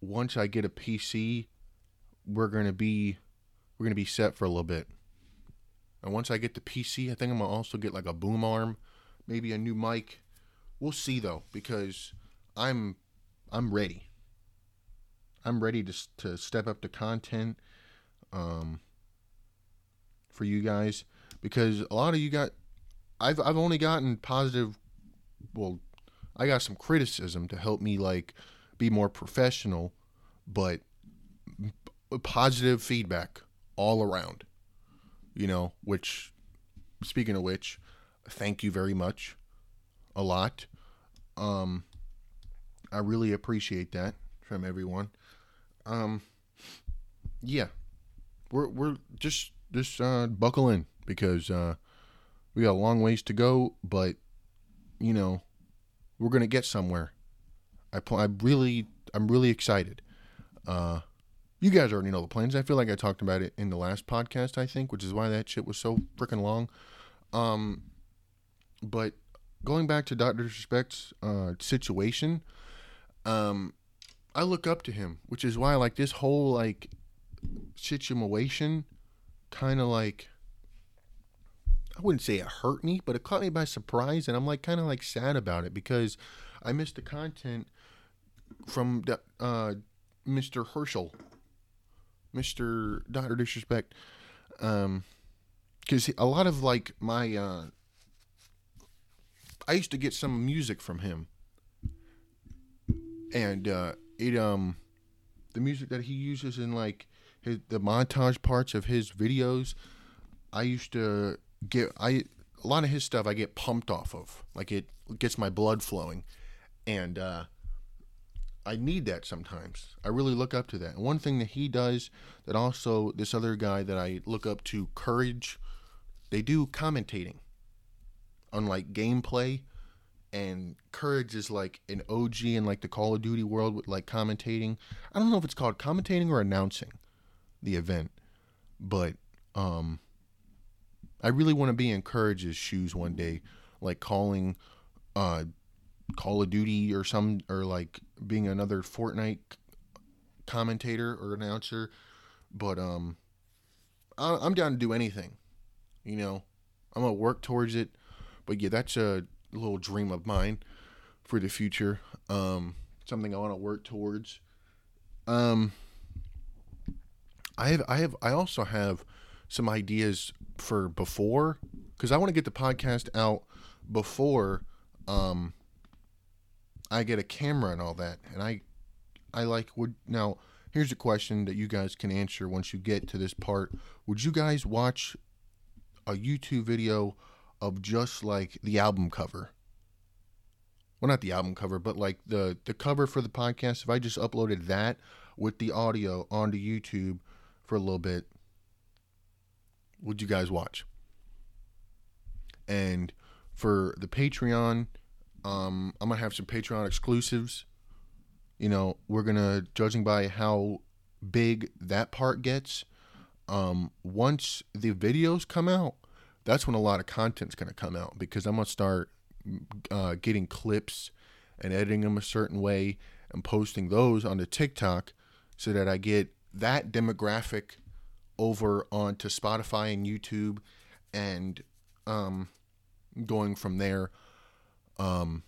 once 0.01 0.37
I 0.37 0.47
get 0.47 0.65
a 0.65 0.69
PC, 0.69 1.47
we're 2.27 2.49
gonna 2.49 2.73
be 2.73 3.19
we're 3.79 3.87
gonna 3.87 3.95
be 3.95 4.05
set 4.05 4.37
for 4.37 4.45
a 4.45 4.49
little 4.49 4.63
bit. 4.65 4.87
And 6.03 6.13
once 6.13 6.31
I 6.31 6.39
get 6.39 6.55
the 6.55 6.61
PC, 6.61 7.11
I 7.11 7.15
think 7.15 7.33
I'm 7.33 7.39
gonna 7.39 7.51
also 7.51 7.79
get 7.79 7.93
like 7.93 8.07
a 8.07 8.13
boom 8.13 8.45
arm, 8.45 8.77
maybe 9.27 9.53
a 9.53 9.59
new 9.59 9.75
mic. 9.75 10.21
We'll 10.79 10.93
see 10.93 11.19
though, 11.19 11.43
because 11.51 12.13
I'm 12.57 12.95
I'm 13.51 13.73
ready. 13.73 14.08
I'm 15.45 15.63
ready 15.63 15.83
to 15.85 15.95
to 16.19 16.37
step 16.37 16.67
up 16.67 16.81
the 16.83 16.89
content 16.89 17.59
um, 18.33 18.81
for 20.31 20.45
you 20.45 20.61
guys 20.61 21.05
because 21.41 21.81
a 21.81 21.95
lot 21.95 22.15
of 22.15 22.21
you 22.21 22.31
got 22.31 22.51
I've 23.21 23.41
I've 23.41 23.57
only 23.57 23.79
gotten 23.79 24.17
positive 24.17 24.79
well 25.55 25.81
I 26.37 26.47
got 26.47 26.63
some 26.63 26.77
criticism 26.77 27.49
to 27.49 27.57
help 27.57 27.81
me 27.81 27.99
like 27.99 28.35
be 28.79 28.91
more 28.91 29.09
professional 29.09 29.93
but 30.47 30.81
positive 32.23 32.83
feedback 32.83 33.41
all 33.77 34.03
around 34.03 34.45
you 35.35 35.47
know 35.47 35.73
which 35.83 36.33
speaking 37.03 37.37
of 37.37 37.43
which 37.43 37.81
thank 38.29 38.63
you 38.63 38.71
very 38.71 38.95
much 38.95 39.37
a 40.15 40.23
lot. 40.23 40.67
Um 41.37 41.85
I 42.91 42.99
really 42.99 43.33
appreciate 43.33 43.93
that 43.93 44.15
from 44.41 44.65
everyone 44.65 45.11
um, 45.89 46.23
yeah, 47.43 47.69
we're 48.53 48.69
we're 48.69 48.97
just 49.19 49.53
just 49.73 50.01
uh, 50.01 50.27
buckle 50.27 50.69
in 50.69 50.87
because 51.07 51.51
uh, 51.51 51.75
we 52.55 52.63
got 52.63 52.71
a 52.71 52.73
long 52.73 53.01
ways 53.01 53.23
to 53.23 53.33
go, 53.33 53.75
but 53.83 54.17
you 55.01 55.13
know 55.13 55.43
we're 56.19 56.31
gonna 56.31 56.47
get 56.47 56.65
somewhere. 56.65 57.13
I 57.93 58.01
pl- 58.01 58.19
I 58.19 58.29
really 58.43 58.87
I'm 59.15 59.29
really 59.29 59.51
excited. 59.51 60.03
Uh, 60.67 61.01
you 61.61 61.71
guys 61.71 61.93
already 61.93 62.11
know 62.11 62.21
the 62.21 62.29
plans. 62.29 62.55
I 62.55 62.63
feel 62.63 62.77
like 62.77 62.91
I 62.91 62.95
talked 62.95 63.23
about 63.23 63.43
it 63.43 63.55
in 63.57 63.71
the 63.71 63.77
last 63.77 64.07
podcast. 64.07 64.59
I 64.59 64.67
think, 64.67 64.93
which 64.93 65.03
is 65.03 65.15
why 65.15 65.29
that 65.29 65.49
shit 65.49 65.67
was 65.67 65.79
so 65.79 65.99
freaking 66.17 66.43
long. 66.43 66.69
Um, 67.33 67.83
but 68.83 69.15
going 69.65 69.87
back 69.87 70.07
to 70.07 70.15
Doctor 70.15 70.45
Disrespect's 70.45 71.13
uh, 71.23 71.55
situation, 71.59 72.43
um, 73.25 73.73
I 74.39 74.43
look 74.43 74.69
up 74.69 74.83
to 74.83 74.93
him, 74.93 75.19
which 75.27 75.45
is 75.45 75.59
why 75.59 75.75
like 75.75 75.97
this 75.97 76.13
whole 76.13 76.53
like 76.53 76.93
situation 77.75 78.85
kind 79.51 79.81
of 79.81 79.89
like 79.89 80.29
I 81.97 82.01
wouldn't 82.01 82.23
say 82.23 82.37
it 82.37 82.47
hurt 82.47 82.85
me, 82.85 83.01
but 83.05 83.17
it 83.17 83.25
caught 83.25 83.41
me 83.41 83.49
by 83.49 83.65
surprise 83.65 84.29
and 84.29 84.37
I'm 84.37 84.47
like 84.47 84.63
kind 84.63 84.79
of 84.79 84.87
like 84.87 85.03
sad 85.03 85.35
about 85.35 85.65
it 85.65 85.75
because 85.75 86.17
I 86.63 86.73
missed 86.73 86.95
the 86.95 87.03
content 87.03 87.67
from 88.69 89.03
uh, 89.41 89.75
Mr. 90.25 90.65
Herschel, 90.69 91.13
Mr. 92.33 93.03
Doctor 93.11 93.35
Disrespect, 93.35 93.93
um, 94.61 95.03
because 95.81 96.13
a 96.17 96.27
lot 96.27 96.47
of 96.47 96.63
like 96.63 96.93
my 97.01 97.35
uh, 97.35 97.65
I 99.67 99.73
used 99.73 99.91
to 99.91 99.99
get 99.99 100.15
some 100.15 100.47
music 100.47 100.81
from 100.81 101.01
him, 101.01 101.27
and 103.35 103.67
uh, 103.67 103.93
it 104.19 104.37
um 104.37 104.77
the 105.55 105.61
music 105.61 105.89
that 105.89 106.03
he 106.03 106.13
uses 106.13 106.59
in 106.59 106.73
like 106.73 107.07
his 107.41 107.59
the 107.69 107.81
montage 107.81 108.43
parts 108.43 108.75
of 108.75 108.87
his 108.87 109.11
videos 109.11 109.75
i 110.53 110.63
used 110.63 110.93
to 110.93 111.39
get 111.69 111.91
i 111.99 112.25
a 112.65 112.67
lot 112.67 112.85
of 112.85 112.91
his 112.91 113.05
stuff 113.05 113.27
i 113.27 113.35
get 113.35 113.55
pumped 113.55 113.91
off 113.91 114.15
of. 114.15 114.45
Like 114.55 114.73
it 114.73 114.89
gets 115.19 115.39
my 115.39 115.51
blood 115.51 115.83
flowing. 115.83 116.25
And 116.87 117.19
uh 117.19 117.45
i 118.67 118.77
need 118.77 119.07
that 119.07 119.25
sometimes. 119.25 119.97
I 120.05 120.09
really 120.09 120.35
look 120.35 120.55
up 120.55 120.67
to 120.69 120.79
that. 120.79 120.95
And 120.97 121.05
one 121.05 121.19
thing 121.19 121.39
that 121.39 121.49
he 121.49 121.69
does 121.69 122.11
that 122.47 122.57
also 122.57 123.13
this 123.13 123.35
other 123.35 123.57
guy 123.57 123.83
that 123.83 123.99
i 123.99 124.21
look 124.27 124.47
up 124.47 124.65
to 124.65 124.89
courage 124.95 125.59
they 126.31 126.43
do 126.43 126.67
commentating 126.67 127.37
unlike 128.53 128.93
gameplay 128.93 129.63
and 130.33 130.77
Courage 130.93 131.35
is 131.35 131.51
like 131.51 131.81
an 131.89 132.03
OG 132.09 132.45
in 132.45 132.65
like 132.65 132.81
the 132.81 132.89
Call 132.89 133.15
of 133.15 133.23
Duty 133.23 133.43
world 133.43 133.75
with 133.75 133.89
like 133.89 134.07
commentating. 134.07 134.77
I 135.13 135.19
don't 135.19 135.31
know 135.31 135.39
if 135.39 135.45
it's 135.45 135.55
called 135.55 135.79
commentating 135.79 136.31
or 136.31 136.41
announcing 136.41 136.93
the 137.63 137.77
event, 137.77 138.11
but 138.79 139.15
um 139.55 140.01
I 141.23 141.29
really 141.29 141.53
want 141.53 141.71
to 141.71 141.75
be 141.75 141.91
in 141.91 142.03
Courage's 142.03 142.57
shoes 142.57 142.95
one 142.95 143.15
day, 143.15 143.41
like 143.81 144.01
calling 144.01 144.57
uh 145.17 145.45
Call 146.17 146.43
of 146.43 146.51
Duty 146.51 146.95
or 146.95 147.05
some 147.05 147.41
or 147.49 147.65
like 147.65 148.01
being 148.27 148.49
another 148.49 148.83
Fortnite 148.83 149.39
commentator 150.47 151.17
or 151.21 151.35
announcer, 151.35 151.91
but 152.55 152.79
um 152.79 153.17
I, 154.17 154.39
I'm 154.41 154.55
down 154.55 154.73
to 154.73 154.79
do 154.79 154.93
anything. 154.93 155.37
You 156.05 156.17
know, 156.17 156.43
I'm 156.95 157.03
gonna 157.03 157.15
work 157.15 157.41
towards 157.41 157.75
it. 157.75 157.91
But 158.47 158.61
yeah, 158.61 158.71
that's 158.71 158.97
a 158.97 159.25
little 159.53 159.79
dream 159.79 160.11
of 160.11 160.27
mine 160.27 160.59
for 161.25 161.39
the 161.39 161.49
future. 161.49 162.01
Um, 162.29 162.75
something 163.05 163.35
I 163.35 163.39
want 163.39 163.53
to 163.53 163.57
work 163.57 163.85
towards. 163.85 164.41
Um, 165.27 165.73
I 167.57 167.69
have, 167.69 167.83
I 167.89 167.97
have, 167.99 168.17
I 168.23 168.31
also 168.31 168.65
have 168.65 169.05
some 169.49 169.69
ideas 169.69 170.33
for 170.57 170.89
before 170.89 171.59
because 171.97 172.13
I 172.13 172.17
want 172.17 172.29
to 172.29 172.35
get 172.35 172.45
the 172.45 172.51
podcast 172.51 173.09
out 173.15 173.43
before 173.91 174.63
um, 175.07 175.55
I 176.91 177.03
get 177.03 177.19
a 177.19 177.25
camera 177.25 177.73
and 177.73 177.81
all 177.81 177.95
that. 177.95 178.19
And 178.33 178.43
I, 178.43 178.61
I 179.35 179.45
like 179.45 179.71
would 179.77 179.95
now. 180.07 180.39
Here's 180.71 180.93
a 180.93 180.97
question 180.97 181.47
that 181.47 181.57
you 181.57 181.67
guys 181.67 181.95
can 181.95 182.13
answer 182.13 182.47
once 182.47 182.75
you 182.75 182.79
get 182.79 183.09
to 183.09 183.19
this 183.19 183.33
part. 183.33 183.73
Would 184.07 184.23
you 184.23 184.31
guys 184.31 184.67
watch 184.67 185.17
a 186.07 186.13
YouTube 186.13 186.65
video 186.65 187.17
of 187.61 187.83
just 187.83 188.25
like 188.25 188.59
the 188.63 188.79
album 188.79 189.11
cover. 189.11 189.51
Well, 191.01 191.09
not 191.09 191.21
the 191.21 191.33
album 191.33 191.55
cover, 191.55 191.79
but 191.79 191.97
like 191.97 192.19
the 192.27 192.57
the 192.65 192.75
cover 192.75 193.07
for 193.07 193.21
the 193.21 193.29
podcast. 193.29 193.85
If 193.85 193.91
I 193.91 193.99
just 193.99 194.19
uploaded 194.19 194.67
that 194.67 194.99
with 195.37 195.59
the 195.59 195.71
audio 195.71 196.27
onto 196.31 196.59
YouTube 196.59 197.19
for 197.65 197.77
a 197.77 197.81
little 197.81 197.99
bit, 197.99 198.27
would 200.03 200.21
you 200.21 200.29
guys 200.29 200.51
watch? 200.51 200.85
And 202.67 203.13
for 203.55 203.95
the 203.99 204.09
Patreon, 204.09 204.89
um, 205.45 205.95
I'm 206.01 206.09
gonna 206.09 206.21
have 206.21 206.35
some 206.35 206.47
Patreon 206.47 206.87
exclusives. 206.87 207.65
You 208.59 208.69
know, 208.69 208.97
we're 209.07 209.23
gonna 209.23 209.63
judging 209.75 210.03
by 210.03 210.29
how 210.29 210.81
big 211.31 211.71
that 211.81 212.11
part 212.11 212.43
gets. 212.43 212.85
Um, 213.49 213.93
once 214.03 214.63
the 214.75 214.93
videos 214.93 215.47
come 215.47 215.69
out, 215.69 215.95
that's 216.49 216.67
when 216.67 216.75
a 216.75 216.81
lot 216.81 216.99
of 216.99 217.05
content's 217.05 217.55
going 217.55 217.69
to 217.69 217.75
come 217.75 217.95
out 217.95 218.19
because 218.19 218.47
I'm 218.47 218.55
going 218.55 218.65
to 218.65 218.71
start 218.71 219.11
uh, 219.91 220.15
getting 220.15 220.47
clips 220.47 221.11
and 221.61 221.75
editing 221.75 222.01
them 222.01 222.17
a 222.17 222.23
certain 222.23 222.63
way 222.63 222.97
and 223.31 223.45
posting 223.45 223.91
those 223.91 224.25
onto 224.25 224.47
TikTok 224.47 225.13
so 225.59 225.75
that 225.75 225.87
I 225.87 225.99
get 225.99 226.33
that 226.55 226.91
demographic 226.91 227.73
over 228.39 228.87
onto 228.91 229.29
Spotify 229.29 229.93
and 229.93 230.07
YouTube 230.07 230.61
and 231.13 231.63
um, 232.07 232.49
going 233.27 233.55
from 233.55 233.77
there. 233.77 234.11
Um, 234.99 235.43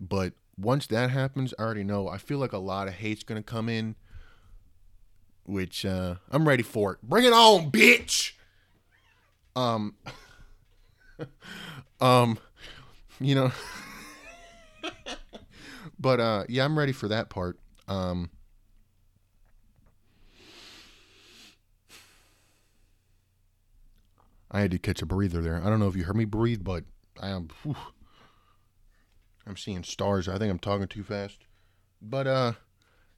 but 0.00 0.32
once 0.56 0.86
that 0.86 1.10
happens, 1.10 1.52
I 1.58 1.64
already 1.64 1.84
know. 1.84 2.08
I 2.08 2.16
feel 2.16 2.38
like 2.38 2.54
a 2.54 2.58
lot 2.58 2.88
of 2.88 2.94
hate's 2.94 3.24
going 3.24 3.42
to 3.42 3.46
come 3.46 3.68
in, 3.68 3.94
which 5.44 5.84
uh, 5.84 6.14
I'm 6.30 6.48
ready 6.48 6.62
for 6.62 6.94
it. 6.94 7.02
Bring 7.02 7.26
it 7.26 7.34
on, 7.34 7.70
bitch! 7.70 8.32
Um, 9.54 9.96
um, 12.00 12.38
you 13.20 13.34
know, 13.34 13.52
but 15.98 16.20
uh, 16.20 16.44
yeah, 16.48 16.64
I'm 16.64 16.78
ready 16.78 16.92
for 16.92 17.08
that 17.08 17.30
part. 17.30 17.58
Um, 17.88 18.30
I 24.50 24.60
had 24.60 24.70
to 24.72 24.78
catch 24.78 25.00
a 25.00 25.06
breather 25.06 25.40
there. 25.40 25.62
I 25.64 25.68
don't 25.68 25.78
know 25.78 25.88
if 25.88 25.96
you 25.96 26.04
heard 26.04 26.16
me 26.16 26.24
breathe, 26.24 26.64
but 26.64 26.84
I 27.20 27.28
am. 27.28 27.48
Whew, 27.62 27.76
I'm 29.46 29.56
seeing 29.56 29.84
stars. 29.84 30.28
I 30.28 30.38
think 30.38 30.50
I'm 30.50 30.58
talking 30.58 30.88
too 30.88 31.04
fast. 31.04 31.38
But 32.02 32.26
uh, 32.26 32.52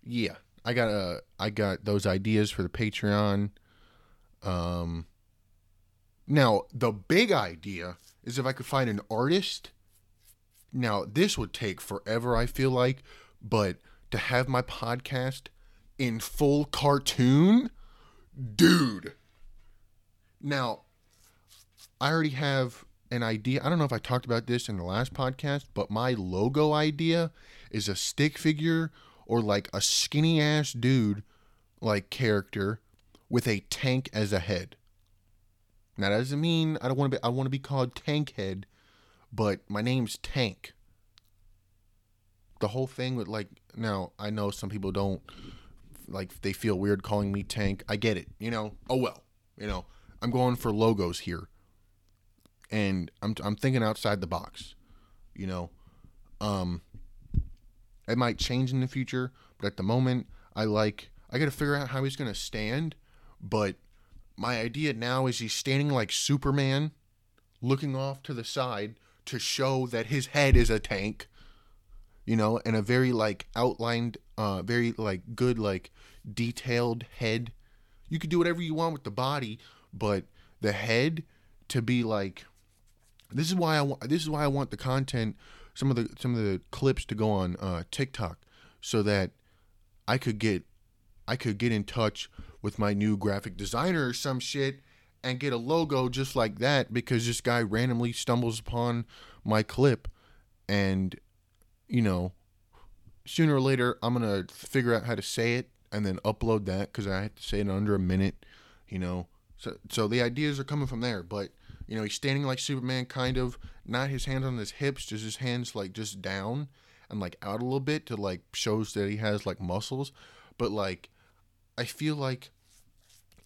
yeah, 0.04 0.36
I 0.64 0.74
got 0.74 0.88
uh, 0.88 1.18
I 1.38 1.50
got 1.50 1.84
those 1.84 2.06
ideas 2.06 2.50
for 2.50 2.62
the 2.62 2.68
Patreon. 2.68 3.50
Um, 4.42 5.06
now, 6.26 6.62
the 6.72 6.92
big 6.92 7.32
idea 7.32 7.96
is 8.22 8.38
if 8.38 8.46
I 8.46 8.52
could 8.52 8.66
find 8.66 8.88
an 8.88 9.00
artist. 9.10 9.70
Now, 10.72 11.04
this 11.04 11.36
would 11.36 11.52
take 11.52 11.80
forever, 11.80 12.36
I 12.36 12.46
feel 12.46 12.70
like, 12.70 13.02
but 13.42 13.76
to 14.10 14.18
have 14.18 14.48
my 14.48 14.62
podcast 14.62 15.48
in 15.98 16.20
full 16.20 16.64
cartoon, 16.66 17.70
dude. 18.54 19.14
Now, 20.40 20.82
I 22.00 22.10
already 22.10 22.30
have 22.30 22.84
an 23.10 23.22
idea. 23.22 23.60
I 23.62 23.68
don't 23.68 23.78
know 23.78 23.84
if 23.84 23.92
I 23.92 23.98
talked 23.98 24.24
about 24.24 24.46
this 24.46 24.68
in 24.68 24.76
the 24.76 24.84
last 24.84 25.12
podcast, 25.12 25.66
but 25.74 25.90
my 25.90 26.12
logo 26.12 26.72
idea 26.72 27.30
is 27.70 27.88
a 27.88 27.94
stick 27.94 28.38
figure 28.38 28.90
or 29.26 29.40
like 29.40 29.68
a 29.72 29.80
skinny 29.80 30.40
ass 30.40 30.72
dude 30.72 31.22
like 31.80 32.10
character 32.10 32.80
with 33.28 33.46
a 33.46 33.60
tank 33.70 34.08
as 34.12 34.32
a 34.32 34.38
head. 34.38 34.76
Now 35.96 36.10
that 36.10 36.18
doesn't 36.18 36.40
mean 36.40 36.78
I 36.80 36.88
don't 36.88 36.96
want 36.96 37.12
to 37.12 37.18
be 37.18 37.22
I 37.22 37.28
want 37.28 37.46
to 37.46 37.50
be 37.50 37.58
called 37.58 37.94
Tank 37.94 38.34
Head, 38.36 38.66
but 39.32 39.60
my 39.68 39.82
name's 39.82 40.18
Tank. 40.18 40.72
The 42.60 42.68
whole 42.68 42.86
thing 42.86 43.16
with 43.16 43.28
like 43.28 43.48
now 43.76 44.12
I 44.18 44.30
know 44.30 44.50
some 44.50 44.70
people 44.70 44.92
don't 44.92 45.22
like 46.08 46.40
they 46.42 46.52
feel 46.52 46.78
weird 46.78 47.02
calling 47.02 47.32
me 47.32 47.42
Tank. 47.42 47.84
I 47.88 47.96
get 47.96 48.16
it, 48.16 48.28
you 48.38 48.50
know. 48.50 48.74
Oh 48.88 48.96
well, 48.96 49.22
you 49.56 49.66
know. 49.66 49.86
I'm 50.20 50.30
going 50.30 50.54
for 50.54 50.70
logos 50.70 51.20
here. 51.20 51.48
And 52.70 53.10
I'm 53.20 53.34
I'm 53.42 53.56
thinking 53.56 53.82
outside 53.82 54.20
the 54.20 54.26
box. 54.26 54.74
You 55.34 55.46
know. 55.46 55.70
Um 56.40 56.82
it 58.08 58.18
might 58.18 58.38
change 58.38 58.72
in 58.72 58.80
the 58.80 58.88
future, 58.88 59.32
but 59.58 59.66
at 59.66 59.76
the 59.76 59.82
moment 59.82 60.26
I 60.54 60.64
like 60.64 61.10
I 61.30 61.38
got 61.38 61.46
to 61.46 61.50
figure 61.50 61.74
out 61.74 61.88
how 61.88 62.04
he's 62.04 62.16
going 62.16 62.32
to 62.32 62.38
stand, 62.38 62.94
but 63.40 63.76
my 64.42 64.58
idea 64.58 64.92
now 64.92 65.28
is 65.28 65.38
he's 65.38 65.54
standing 65.54 65.88
like 65.88 66.10
Superman, 66.10 66.90
looking 67.62 67.94
off 67.94 68.24
to 68.24 68.34
the 68.34 68.42
side 68.42 68.96
to 69.26 69.38
show 69.38 69.86
that 69.86 70.06
his 70.06 70.26
head 70.26 70.56
is 70.56 70.68
a 70.68 70.80
tank, 70.80 71.28
you 72.26 72.34
know, 72.34 72.60
and 72.66 72.74
a 72.74 72.82
very 72.82 73.12
like 73.12 73.46
outlined, 73.54 74.18
uh, 74.36 74.60
very 74.62 74.94
like 74.98 75.36
good, 75.36 75.60
like 75.60 75.92
detailed 76.34 77.04
head. 77.18 77.52
You 78.08 78.18
could 78.18 78.30
do 78.30 78.38
whatever 78.38 78.60
you 78.60 78.74
want 78.74 78.94
with 78.94 79.04
the 79.04 79.12
body, 79.12 79.60
but 79.94 80.24
the 80.60 80.72
head 80.72 81.22
to 81.68 81.80
be 81.80 82.02
like, 82.02 82.44
this 83.30 83.46
is 83.46 83.54
why 83.54 83.76
I 83.76 83.82
want. 83.82 84.08
This 84.08 84.22
is 84.22 84.28
why 84.28 84.42
I 84.42 84.48
want 84.48 84.72
the 84.72 84.76
content, 84.76 85.36
some 85.72 85.88
of 85.88 85.94
the 85.94 86.08
some 86.18 86.34
of 86.34 86.42
the 86.42 86.60
clips 86.72 87.04
to 87.04 87.14
go 87.14 87.30
on 87.30 87.56
uh, 87.60 87.84
TikTok, 87.92 88.38
so 88.80 89.04
that 89.04 89.30
I 90.08 90.18
could 90.18 90.40
get 90.40 90.64
I 91.28 91.36
could 91.36 91.58
get 91.58 91.70
in 91.70 91.84
touch 91.84 92.28
with 92.62 92.78
my 92.78 92.94
new 92.94 93.16
graphic 93.16 93.56
designer 93.56 94.08
or 94.08 94.12
some 94.14 94.40
shit 94.40 94.80
and 95.22 95.38
get 95.38 95.52
a 95.52 95.56
logo 95.56 96.08
just 96.08 96.34
like 96.34 96.58
that 96.58 96.92
because 96.92 97.26
this 97.26 97.40
guy 97.40 97.60
randomly 97.60 98.12
stumbles 98.12 98.58
upon 98.58 99.04
my 99.44 99.62
clip 99.62 100.08
and 100.68 101.18
you 101.88 102.00
know 102.00 102.32
sooner 103.26 103.54
or 103.54 103.60
later 103.60 103.98
I'm 104.02 104.14
going 104.14 104.46
to 104.46 104.52
figure 104.54 104.94
out 104.94 105.04
how 105.04 105.14
to 105.14 105.22
say 105.22 105.54
it 105.56 105.70
and 105.90 106.06
then 106.06 106.16
upload 106.24 106.64
that 106.66 106.92
cuz 106.92 107.06
I 107.06 107.22
have 107.22 107.34
to 107.34 107.42
say 107.42 107.58
it 107.58 107.62
in 107.62 107.70
under 107.70 107.94
a 107.94 108.00
minute, 108.00 108.44
you 108.88 108.98
know. 108.98 109.28
So 109.58 109.78
so 109.90 110.08
the 110.08 110.22
ideas 110.22 110.58
are 110.58 110.64
coming 110.64 110.86
from 110.86 111.00
there, 111.00 111.22
but 111.22 111.50
you 111.86 111.96
know, 111.96 112.02
he's 112.02 112.14
standing 112.14 112.44
like 112.44 112.58
Superman 112.58 113.06
kind 113.06 113.36
of, 113.36 113.58
not 113.84 114.08
his 114.08 114.24
hands 114.24 114.44
on 114.44 114.56
his 114.56 114.72
hips, 114.72 115.06
just 115.06 115.24
his 115.24 115.36
hands 115.36 115.74
like 115.74 115.92
just 115.92 116.22
down 116.22 116.68
and 117.10 117.20
like 117.20 117.36
out 117.42 117.60
a 117.60 117.64
little 117.64 117.80
bit 117.80 118.06
to 118.06 118.16
like 118.16 118.40
shows 118.54 118.94
that 118.94 119.10
he 119.10 119.18
has 119.18 119.44
like 119.44 119.60
muscles, 119.60 120.12
but 120.58 120.70
like 120.70 121.10
I 121.76 121.84
feel 121.84 122.16
like 122.16 122.50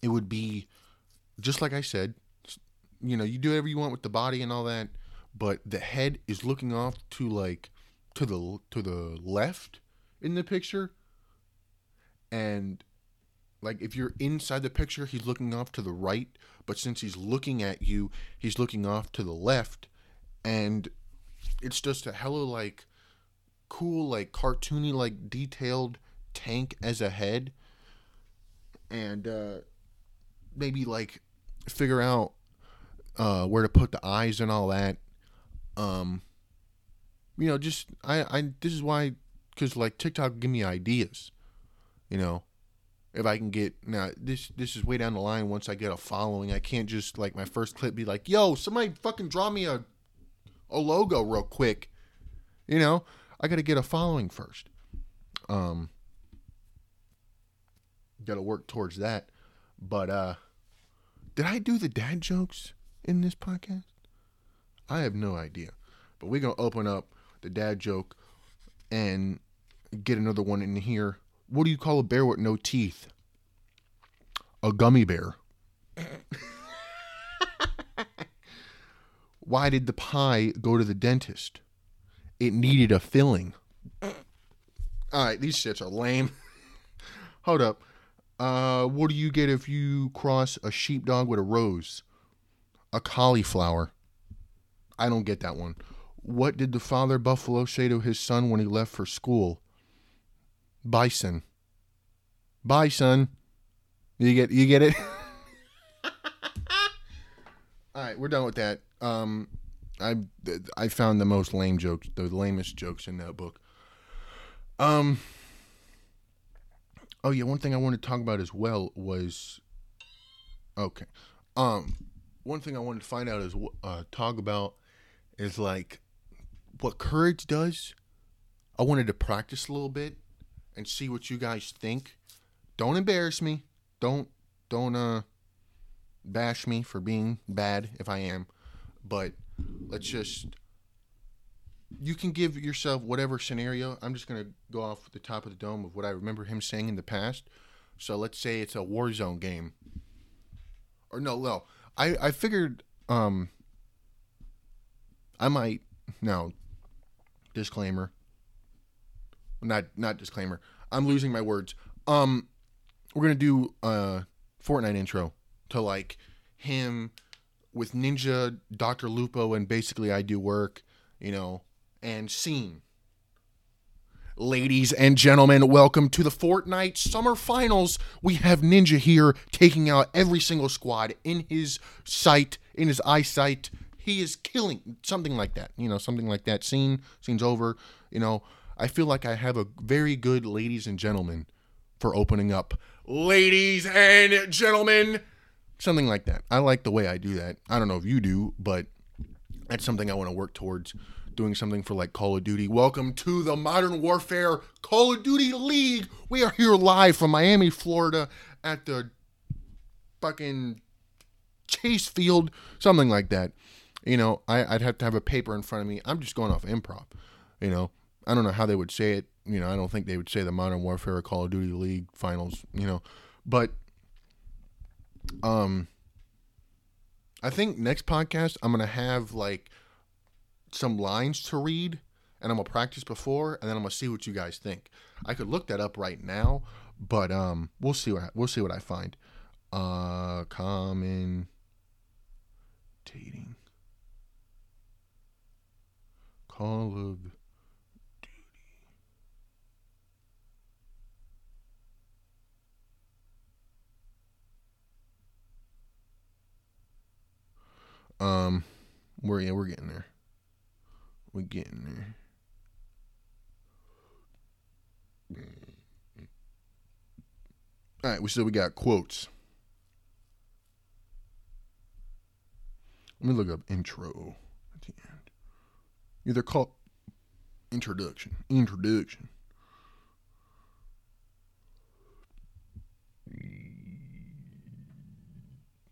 it 0.01 0.09
would 0.09 0.29
be 0.29 0.67
just 1.39 1.61
like 1.61 1.73
I 1.73 1.81
said, 1.81 2.15
you 3.01 3.15
know, 3.15 3.23
you 3.23 3.37
do 3.37 3.49
whatever 3.49 3.67
you 3.67 3.77
want 3.77 3.91
with 3.91 4.01
the 4.01 4.09
body 4.09 4.41
and 4.41 4.51
all 4.51 4.63
that, 4.65 4.89
but 5.35 5.59
the 5.65 5.79
head 5.79 6.19
is 6.27 6.43
looking 6.43 6.73
off 6.73 6.95
to 7.11 7.27
like 7.29 7.69
to 8.15 8.25
the 8.25 8.57
to 8.71 8.81
the 8.81 9.17
left 9.23 9.79
in 10.21 10.35
the 10.35 10.43
picture. 10.43 10.91
And 12.31 12.83
like 13.61 13.81
if 13.81 13.95
you're 13.95 14.13
inside 14.19 14.63
the 14.63 14.69
picture 14.69 15.05
he's 15.05 15.25
looking 15.25 15.53
off 15.53 15.71
to 15.71 15.81
the 15.81 15.91
right 15.91 16.27
but 16.65 16.77
since 16.77 17.01
he's 17.01 17.17
looking 17.17 17.63
at 17.63 17.81
you 17.81 18.11
he's 18.37 18.59
looking 18.59 18.85
off 18.85 19.11
to 19.13 19.23
the 19.23 19.31
left. 19.31 19.87
And 20.43 20.89
it's 21.61 21.81
just 21.81 22.07
a 22.07 22.11
hella 22.11 22.43
like 22.43 22.85
cool 23.69 24.09
like 24.09 24.31
cartoony 24.31 24.93
like 24.93 25.29
detailed 25.29 25.97
tank 26.33 26.75
as 26.81 27.01
a 27.01 27.09
head 27.09 27.51
and 28.89 29.27
uh 29.27 29.57
maybe 30.55 30.85
like 30.85 31.21
figure 31.67 32.01
out 32.01 32.33
uh 33.17 33.45
where 33.45 33.63
to 33.63 33.69
put 33.69 33.91
the 33.91 34.05
eyes 34.05 34.39
and 34.39 34.51
all 34.51 34.67
that. 34.67 34.97
Um 35.75 36.21
you 37.37 37.47
know 37.47 37.57
just 37.57 37.87
i 38.03 38.21
i 38.37 38.43
this 38.61 38.73
is 38.73 38.81
why 38.81 39.13
because 39.53 39.75
like 39.75 39.97
tiktok 39.97 40.39
give 40.39 40.49
me 40.51 40.63
ideas 40.63 41.31
you 42.09 42.17
know 42.17 42.43
if 43.13 43.25
i 43.25 43.37
can 43.37 43.49
get 43.49 43.75
now 43.85 44.09
this 44.17 44.51
this 44.57 44.75
is 44.75 44.83
way 44.83 44.97
down 44.97 45.13
the 45.13 45.19
line 45.19 45.47
once 45.47 45.69
i 45.69 45.75
get 45.75 45.91
a 45.91 45.97
following. 45.97 46.51
I 46.51 46.59
can't 46.59 46.87
just 46.87 47.17
like 47.17 47.35
my 47.35 47.45
first 47.45 47.75
clip 47.75 47.95
be 47.95 48.05
like 48.05 48.27
yo 48.27 48.55
somebody 48.55 48.91
fucking 49.01 49.29
draw 49.29 49.49
me 49.49 49.65
a 49.65 49.83
a 50.69 50.79
logo 50.79 51.21
real 51.21 51.43
quick 51.43 51.89
you 52.67 52.79
know? 52.79 53.03
I 53.39 53.47
gotta 53.47 53.61
get 53.61 53.77
a 53.77 53.83
following 53.83 54.29
first. 54.29 54.69
Um 55.47 55.89
gotta 58.27 58.41
work 58.41 58.67
towards 58.67 58.97
that. 58.97 59.29
But 59.81 60.09
uh 60.09 60.35
did 61.35 61.45
i 61.45 61.59
do 61.59 61.77
the 61.77 61.89
dad 61.89 62.21
jokes 62.21 62.73
in 63.03 63.21
this 63.21 63.35
podcast? 63.35 63.83
I 64.89 65.01
have 65.01 65.15
no 65.15 65.35
idea. 65.35 65.69
But 66.19 66.27
we're 66.27 66.41
gonna 66.41 66.55
open 66.57 66.87
up 66.87 67.07
the 67.41 67.49
dad 67.49 67.79
joke 67.79 68.15
and 68.91 69.39
get 70.03 70.17
another 70.17 70.41
one 70.41 70.61
in 70.61 70.75
here. 70.75 71.19
What 71.47 71.63
do 71.63 71.71
you 71.71 71.77
call 71.77 71.99
a 71.99 72.03
bear 72.03 72.25
with 72.25 72.39
no 72.39 72.55
teeth? 72.55 73.07
A 74.61 74.71
gummy 74.73 75.05
bear. 75.05 75.35
Why 79.39 79.69
did 79.69 79.85
the 79.87 79.93
pie 79.93 80.51
go 80.59 80.77
to 80.77 80.83
the 80.83 80.93
dentist? 80.93 81.61
It 82.39 82.53
needed 82.53 82.91
a 82.91 82.99
filling. 82.99 83.53
All 84.01 84.11
right 85.13 85.39
these 85.39 85.55
shits 85.55 85.81
are 85.81 85.87
lame. 85.87 86.31
Hold 87.43 87.61
up 87.61 87.81
uh, 88.39 88.85
what 88.85 89.09
do 89.09 89.15
you 89.15 89.31
get 89.31 89.49
if 89.49 89.67
you 89.67 90.09
cross 90.11 90.59
a 90.63 90.71
sheepdog 90.71 91.27
with 91.27 91.39
a 91.39 91.43
rose? 91.43 92.03
A 92.93 92.99
cauliflower. 92.99 93.91
I 94.99 95.09
don't 95.09 95.23
get 95.23 95.39
that 95.41 95.55
one. 95.55 95.75
What 96.15 96.57
did 96.57 96.71
the 96.71 96.79
father 96.79 97.17
buffalo 97.17 97.65
say 97.65 97.87
to 97.87 97.99
his 97.99 98.19
son 98.19 98.49
when 98.49 98.59
he 98.59 98.65
left 98.65 98.91
for 98.91 99.05
school? 99.05 99.61
Bison. 100.83 101.43
Bison. 102.63 103.29
You 104.17 104.33
get 104.33 104.51
you 104.51 104.65
get 104.65 104.81
it? 104.81 104.95
All 107.95 108.03
right, 108.03 108.17
we're 108.19 108.27
done 108.27 108.45
with 108.45 108.55
that. 108.55 108.81
Um 109.01 109.47
I 109.99 110.15
I 110.75 110.87
found 110.87 111.21
the 111.21 111.25
most 111.25 111.53
lame 111.53 111.77
jokes, 111.77 112.09
the 112.15 112.23
lamest 112.23 112.75
jokes 112.75 113.07
in 113.07 113.17
that 113.17 113.37
book. 113.37 113.59
Um 114.79 115.19
Oh 117.23 117.31
yeah, 117.31 117.43
one 117.43 117.57
thing 117.57 117.73
I 117.73 117.77
wanted 117.77 118.01
to 118.01 118.07
talk 118.07 118.21
about 118.21 118.39
as 118.39 118.53
well 118.53 118.91
was 118.95 119.59
okay. 120.77 121.05
Um, 121.55 121.95
one 122.43 122.61
thing 122.61 122.75
I 122.75 122.79
wanted 122.79 123.01
to 123.01 123.07
find 123.07 123.27
out 123.27 123.41
is 123.41 123.55
uh, 123.83 124.03
talk 124.11 124.37
about 124.37 124.75
is 125.37 125.57
like 125.57 125.99
what 126.81 126.97
courage 126.97 127.47
does. 127.47 127.93
I 128.79 128.83
wanted 128.83 129.07
to 129.07 129.13
practice 129.13 129.67
a 129.67 129.73
little 129.73 129.89
bit 129.89 130.17
and 130.75 130.87
see 130.87 131.09
what 131.09 131.29
you 131.29 131.37
guys 131.37 131.73
think. 131.77 132.17
Don't 132.77 132.95
embarrass 132.95 133.41
me. 133.41 133.63
Don't 133.99 134.29
don't 134.69 134.95
uh 134.95 135.21
bash 136.23 136.67
me 136.67 136.83
for 136.83 136.99
being 136.99 137.39
bad 137.49 137.89
if 137.99 138.07
I 138.07 138.19
am. 138.19 138.45
But 139.03 139.33
let's 139.87 140.07
just 140.07 140.47
you 142.01 142.15
can 142.15 142.31
give 142.31 142.57
yourself 142.57 143.01
whatever 143.01 143.39
scenario. 143.39 143.97
I'm 144.01 144.13
just 144.13 144.27
going 144.27 144.43
to 144.43 144.49
go 144.71 144.81
off 144.81 145.11
the 145.11 145.19
top 145.19 145.45
of 145.45 145.51
the 145.51 145.57
dome 145.57 145.85
of 145.85 145.95
what 145.95 146.05
I 146.05 146.09
remember 146.09 146.43
him 146.43 146.61
saying 146.61 146.89
in 146.89 146.95
the 146.95 147.03
past. 147.03 147.49
So 147.97 148.15
let's 148.15 148.37
say 148.37 148.61
it's 148.61 148.75
a 148.75 148.79
Warzone 148.79 149.39
game. 149.39 149.73
Or 151.09 151.19
no, 151.19 151.39
no. 151.39 151.63
I, 151.97 152.15
I 152.21 152.31
figured 152.31 152.83
um 153.09 153.49
I 155.39 155.47
might 155.47 155.81
no 156.21 156.51
disclaimer. 157.53 158.11
Not 159.61 159.85
not 159.95 160.17
disclaimer. 160.17 160.59
I'm 160.91 161.07
losing 161.07 161.31
my 161.31 161.41
words. 161.41 161.73
Um 162.05 162.49
we're 163.15 163.23
going 163.23 163.37
to 163.37 163.39
do 163.39 163.73
a 163.81 164.25
Fortnite 164.63 164.95
intro 164.95 165.33
to 165.69 165.81
like 165.81 166.17
him 166.55 167.11
with 167.73 167.93
Ninja, 167.93 168.59
Dr. 168.75 169.09
Lupo 169.09 169.53
and 169.53 169.67
basically 169.67 170.11
I 170.11 170.21
do 170.21 170.39
work, 170.39 170.83
you 171.19 171.31
know, 171.31 171.63
and 172.07 172.31
scene. 172.31 172.81
Ladies 174.37 174.93
and 174.93 175.17
gentlemen, 175.17 175.67
welcome 175.67 176.07
to 176.11 176.23
the 176.23 176.29
Fortnite 176.29 176.95
Summer 176.95 177.35
Finals. 177.35 177.99
We 178.21 178.35
have 178.35 178.61
Ninja 178.61 178.97
here 178.97 179.35
taking 179.51 179.89
out 179.89 180.09
every 180.13 180.39
single 180.39 180.69
squad 180.69 181.15
in 181.25 181.45
his 181.49 181.79
sight, 182.05 182.59
in 182.73 182.87
his 182.87 183.01
eyesight. 183.05 183.69
He 183.97 184.21
is 184.21 184.37
killing 184.37 184.95
something 185.03 185.35
like 185.35 185.55
that, 185.55 185.71
you 185.75 185.89
know, 185.89 185.97
something 185.97 186.29
like 186.29 186.45
that. 186.45 186.63
Scene, 186.63 187.01
scene's 187.19 187.43
over. 187.43 187.75
You 188.09 188.21
know, 188.21 188.41
I 188.77 188.87
feel 188.87 189.05
like 189.05 189.25
I 189.25 189.35
have 189.35 189.57
a 189.57 189.67
very 189.81 190.15
good 190.15 190.45
ladies 190.45 190.87
and 190.87 190.97
gentlemen 190.97 191.45
for 191.99 192.15
opening 192.15 192.53
up, 192.53 192.79
ladies 193.05 193.85
and 193.85 194.49
gentlemen. 194.49 195.19
Something 195.77 196.07
like 196.07 196.23
that. 196.23 196.43
I 196.49 196.59
like 196.59 196.83
the 196.83 196.91
way 196.91 197.05
I 197.05 197.17
do 197.17 197.33
that. 197.33 197.57
I 197.69 197.79
don't 197.79 197.89
know 197.89 197.97
if 197.97 198.05
you 198.05 198.21
do, 198.21 198.53
but 198.57 198.85
that's 199.67 199.83
something 199.83 200.09
I 200.09 200.13
want 200.13 200.29
to 200.29 200.35
work 200.35 200.53
towards 200.53 200.93
doing 201.37 201.55
something 201.55 201.83
for 201.83 201.93
like 201.93 202.11
Call 202.11 202.35
of 202.35 202.43
Duty. 202.43 202.67
Welcome 202.67 203.13
to 203.13 203.43
the 203.43 203.55
Modern 203.55 204.01
Warfare 204.01 204.57
Call 204.81 205.13
of 205.13 205.23
Duty 205.23 205.53
League. 205.53 206.07
We 206.29 206.43
are 206.43 206.49
here 206.49 206.73
live 206.73 207.15
from 207.15 207.31
Miami, 207.31 207.69
Florida 207.69 208.27
at 208.63 208.87
the 208.87 209.11
fucking 210.19 210.81
Chase 211.67 212.07
Field, 212.07 212.49
something 212.79 213.07
like 213.07 213.29
that. 213.29 213.51
You 214.03 214.17
know, 214.17 214.41
I, 214.47 214.65
would 214.73 214.81
have 214.81 214.97
to 214.97 215.05
have 215.05 215.13
a 215.13 215.21
paper 215.21 215.53
in 215.53 215.61
front 215.61 215.83
of 215.83 215.87
me. 215.87 216.01
I'm 216.05 216.19
just 216.19 216.35
going 216.35 216.51
off 216.51 216.63
improv. 216.63 217.05
You 217.61 217.69
know, 217.69 217.91
I 218.25 218.33
don't 218.33 218.43
know 218.43 218.51
how 218.51 218.65
they 218.65 218.75
would 218.75 218.91
say 218.91 219.13
it. 219.13 219.25
You 219.45 219.59
know, 219.59 219.69
I 219.69 219.75
don't 219.75 219.91
think 219.91 220.07
they 220.07 220.17
would 220.17 220.29
say 220.29 220.41
the 220.41 220.51
Modern 220.51 220.81
Warfare 220.81 221.21
Call 221.21 221.45
of 221.45 221.51
Duty 221.51 221.71
League 221.71 222.07
finals, 222.13 222.65
you 222.73 222.87
know. 222.87 223.03
But 223.45 223.71
um 225.43 225.87
I 227.43 227.51
think 227.51 227.77
next 227.77 228.07
podcast 228.07 228.57
I'm 228.63 228.71
gonna 228.71 228.87
have 228.87 229.33
like 229.33 229.69
some 230.71 230.97
lines 230.97 231.41
to 231.43 231.57
read 231.57 231.99
and 232.41 232.51
I'm 232.51 232.57
gonna 232.57 232.69
practice 232.69 233.03
before 233.03 233.57
and 233.61 233.69
then 233.69 233.75
I'm 233.77 233.83
gonna 233.83 233.91
see 233.91 234.07
what 234.07 234.27
you 234.27 234.33
guys 234.33 234.57
think. 234.57 234.89
I 235.25 235.33
could 235.33 235.47
look 235.47 235.67
that 235.67 235.79
up 235.79 235.97
right 235.97 236.21
now, 236.23 236.63
but 236.99 237.31
um 237.31 237.69
we'll 237.79 237.93
see 237.93 238.11
what 238.11 238.31
we'll 238.35 238.47
see 238.47 238.61
what 238.61 238.71
I 238.71 238.79
find. 238.79 239.15
Uh 239.71 240.43
commentating. 240.45 241.47
Call 246.47 246.87
of 246.97 247.17
Duty. 248.21 248.33
Um, 258.19 258.63
we're 259.21 259.41
yeah, 259.41 259.51
we're 259.51 259.65
getting 259.65 259.87
there. 259.87 260.05
We're 261.37 261.43
getting 261.43 261.83
there. 261.85 262.15
All 268.03 268.09
right, 268.09 268.19
we 268.19 268.27
still 268.27 268.43
we 268.43 268.49
got 268.49 268.73
quotes. 268.73 269.27
Let 273.21 273.29
me 273.29 273.35
look 273.35 273.51
up 273.51 273.59
intro 273.69 274.35
at 274.73 274.81
the 274.81 274.93
end. 275.07 275.29
Either 276.25 276.41
call 276.41 276.75
introduction. 277.71 278.37
Introduction. 278.49 279.29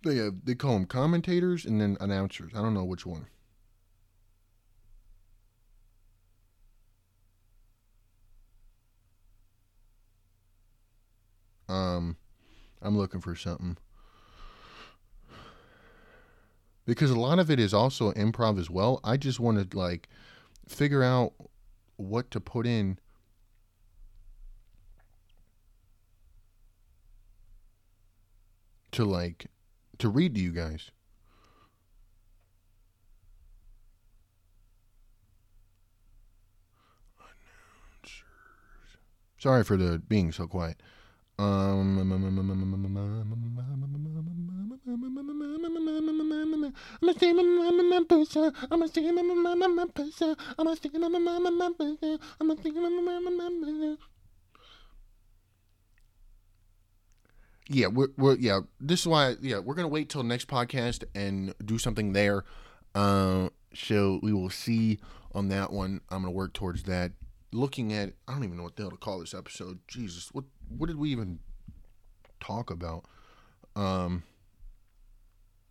They 0.03 0.15
have, 0.15 0.43
they 0.43 0.55
call 0.55 0.73
them 0.73 0.88
commentators 0.88 1.65
and 1.65 1.79
then 1.79 1.97
announcers. 1.99 2.51
I 2.55 2.63
don't 2.63 2.73
know 2.73 2.84
which 2.84 3.05
one. 3.05 3.27
Um, 11.67 12.17
I'm 12.82 12.97
looking 12.97 13.21
for 13.21 13.36
something 13.36 13.78
because 16.86 17.10
a 17.10 17.19
lot 17.19 17.39
of 17.39 17.49
it 17.49 17.60
is 17.60 17.73
also 17.73 18.12
improv 18.13 18.60
as 18.60 18.69
well. 18.69 18.99
I 19.04 19.17
just 19.17 19.39
want 19.39 19.71
to 19.71 19.78
like 19.78 20.08
figure 20.67 21.04
out 21.04 21.34
what 21.97 22.30
to 22.32 22.39
put 22.39 22.67
in 22.67 22.99
to 28.91 29.04
like 29.04 29.47
to 29.97 30.10
read 30.10 30.36
to 30.36 30.41
you 30.41 30.51
guys. 30.51 30.91
Sorry 39.38 39.63
for 39.63 39.78
the 39.78 39.99
being 39.99 40.32
so 40.32 40.47
quiet. 40.47 40.82
Um, 41.38 41.98
yeah, 57.67 57.88
we're, 57.88 58.08
we're 58.17 58.36
yeah. 58.38 58.62
This 58.80 59.02
is 59.02 59.08
why 59.08 59.36
yeah 59.41 59.60
we're 59.60 59.76
gonna 59.76 59.88
wait 59.88 60.10
till 60.10 60.24
next 60.24 60.48
podcast 60.48 61.04
and 61.13 61.54
do 61.63 61.78
something 61.78 62.13
there. 62.13 62.43
Uh, 62.93 63.50
so 63.74 64.19
we 64.24 64.32
will 64.32 64.50
see 64.50 65.00
on 65.34 65.50
that 65.50 65.71
one. 65.71 66.02
I'm 66.10 66.21
gonna 66.21 66.32
work 66.32 66.54
towards 66.54 66.84
that. 66.84 67.12
Looking 67.52 67.93
at 67.93 68.13
I 68.28 68.34
don't 68.34 68.43
even 68.43 68.58
know 68.58 68.63
what 68.63 68.76
the 68.76 68.84
hell 68.84 68.91
to 68.91 68.98
call 68.98 69.19
this 69.19 69.34
episode. 69.34 69.80
Jesus, 69.88 70.30
what 70.32 70.45
what 70.69 70.88
did 70.88 70.97
we 70.97 71.10
even 71.12 71.39
talk 72.39 72.69
about? 72.71 73.06
Um, 73.75 74.23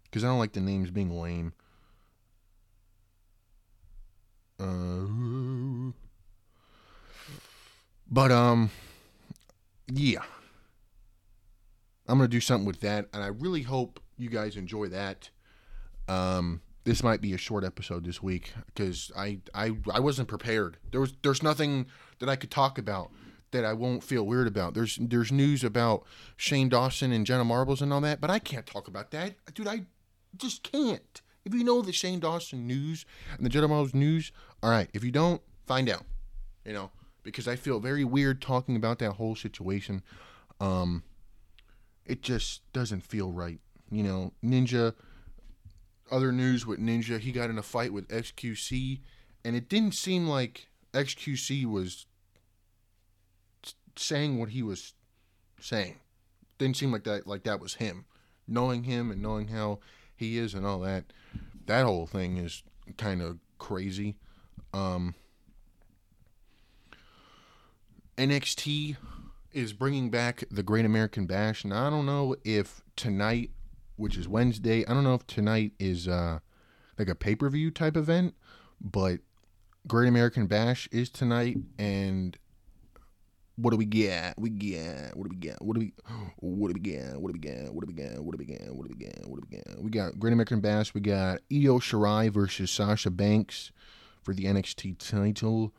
because 0.05 0.25
I 0.25 0.29
don't 0.29 0.39
like 0.39 0.53
the 0.53 0.61
names 0.61 0.91
being 0.91 1.11
lame. 1.11 1.53
Uh, 4.61 5.93
but 8.11 8.31
um, 8.31 8.71
yeah. 9.93 10.23
I'm 12.07 12.19
gonna 12.19 12.29
do 12.29 12.41
something 12.41 12.67
with 12.67 12.81
that, 12.81 13.09
and 13.13 13.23
I 13.23 13.29
really 13.29 13.63
hope 13.63 13.99
you 14.19 14.29
guys 14.29 14.57
enjoy 14.57 14.89
that. 14.89 15.31
Um, 16.07 16.61
this 16.85 17.03
might 17.03 17.23
be 17.23 17.33
a 17.33 17.39
short 17.39 17.65
episode 17.65 18.05
this 18.05 18.23
week 18.23 18.53
because 18.67 19.11
I, 19.17 19.41
I 19.55 19.73
I 19.91 20.01
wasn't 20.01 20.29
prepared. 20.29 20.77
There 20.91 21.01
was 21.01 21.15
there's 21.23 21.43
nothing 21.43 21.87
that 22.19 22.29
I 22.29 22.37
could 22.37 22.51
talk 22.51 22.77
about 22.79 23.11
that 23.55 23.65
I 23.65 23.73
won't 23.73 24.03
feel 24.03 24.25
weird 24.25 24.47
about. 24.47 24.75
There's 24.75 24.99
there's 25.01 25.33
news 25.33 25.65
about 25.65 26.05
Shane 26.37 26.69
Dawson 26.69 27.13
and 27.13 27.25
Jenna 27.25 27.45
Marbles 27.45 27.81
and 27.81 27.93
all 27.93 28.01
that, 28.03 28.21
but 28.21 28.31
I 28.31 28.39
can't 28.39 28.67
talk 28.67 28.89
about 28.89 29.11
that, 29.13 29.35
dude. 29.55 29.69
I 29.69 29.87
just 30.37 30.63
can't. 30.63 31.23
If 31.45 31.55
you 31.55 31.63
know 31.63 31.81
the 31.81 31.93
Shane 31.93 32.21
Dawson 32.21 32.67
news 32.67 33.07
and 33.37 33.47
the 33.47 33.51
Jenna 33.51 33.69
Marbles 33.69 33.95
news, 33.95 34.33
all 34.63 34.71
right. 34.71 34.89
If 34.93 35.05
you 35.05 35.11
don't, 35.11 35.41
find 35.67 35.89
out. 35.89 36.05
You 36.65 36.73
know, 36.73 36.91
because 37.23 37.47
I 37.47 37.57
feel 37.57 37.79
very 37.79 38.05
weird 38.05 38.43
talking 38.43 38.77
about 38.77 38.99
that 38.99 39.13
whole 39.13 39.37
situation. 39.37 40.03
Um, 40.61 41.05
it 42.05 42.23
just 42.23 42.61
doesn't 42.73 43.03
feel 43.03 43.31
right. 43.31 43.61
You 43.91 44.03
know, 44.03 44.33
Ninja, 44.45 44.95
other 46.11 46.33
news 46.33 46.67
with 46.67 46.81
Ninja, 46.81 47.21
he 47.21 47.31
got 47.31 47.51
in 47.51 47.59
a 47.59 47.63
fight 47.63 47.93
with 47.93 48.09
XQC, 48.09 49.01
and 49.45 49.55
it 49.55 49.69
didn't 49.69 49.95
seem 49.95 50.27
like 50.27 50.67
XQC 50.93 51.67
was 51.67 52.07
saying 53.97 54.39
what 54.39 54.51
he 54.51 54.63
was 54.63 54.95
saying. 55.61 55.97
Didn't 56.59 56.77
seem 56.77 56.93
like 56.93 57.05
that 57.05 57.27
like 57.27 57.45
that 57.45 57.61
was 57.61 57.75
him. 57.75 58.05
Knowing 58.47 58.85
him 58.85 59.11
and 59.11 59.23
knowing 59.23 59.49
how 59.49 59.79
he 60.15 60.39
is 60.39 60.55
and 60.55 60.67
all 60.67 60.81
that, 60.81 61.05
that 61.67 61.85
whole 61.85 62.07
thing 62.07 62.37
is 62.37 62.63
kind 62.97 63.23
of 63.23 63.39
crazy. 63.59 64.17
Um, 64.73 65.15
NXT 68.17 68.97
is 69.53 69.73
bringing 69.73 70.11
back 70.11 70.45
the 70.51 70.63
Great 70.63 70.85
American 70.85 71.27
Bash, 71.27 71.65
and 71.65 71.73
I 71.73 71.91
don't 71.91 72.07
know 72.07 72.37
if 72.45 72.83
tonight, 72.97 73.51
which 73.97 74.17
is 74.17 74.29
Wednesday, 74.29 74.85
I 74.87 74.93
don't 74.93 75.05
know 75.05 75.15
if 75.15 75.27
tonight 75.27 75.73
is 75.79 76.07
uh, 76.07 76.41
like 76.99 77.09
a 77.09 77.15
pay 77.15 77.35
per 77.35 77.49
view 77.49 77.71
type 77.71 77.97
event, 77.97 78.35
but 78.81 79.21
Great 79.87 80.09
American 80.09 80.47
Bash 80.47 80.89
is 80.93 81.11
tonight, 81.11 81.57
and 81.79 82.37
what 83.57 83.71
do 83.71 83.77
we 83.77 83.85
get? 83.85 84.35
We 84.39 84.51
get 84.51 85.17
what 85.17 85.25
do 85.25 85.31
we 85.31 85.37
get? 85.37 85.63
What 85.63 85.75
do 85.75 85.81
we 85.81 85.93
what 86.39 86.69
do 86.69 86.75
we 86.75 86.81
get? 86.81 87.21
What 87.21 87.29
do 87.29 87.33
we 87.33 87.39
get? 87.39 87.73
What 87.73 87.87
do 87.87 87.87
we 87.87 87.95
get? 87.95 88.23
What 88.23 88.33
do 88.33 88.39
we 88.39 88.45
get? 88.45 88.75
What 88.75 88.85
do 88.85 88.89
we 88.89 89.05
get? 89.05 89.29
What 89.29 89.41
do 89.41 89.47
we 89.49 89.57
get? 89.57 89.83
We 89.83 89.91
got 89.91 90.19
Great 90.19 90.33
American 90.33 90.61
Bash. 90.61 90.93
We 90.95 91.01
got 91.01 91.41
Io 91.53 91.79
Shirai 91.79 92.31
versus 92.31 92.71
Sasha 92.71 93.11
Banks 93.11 93.71
for 94.23 94.35
the 94.35 94.45
NXT 94.45 94.99
title. 94.99 95.73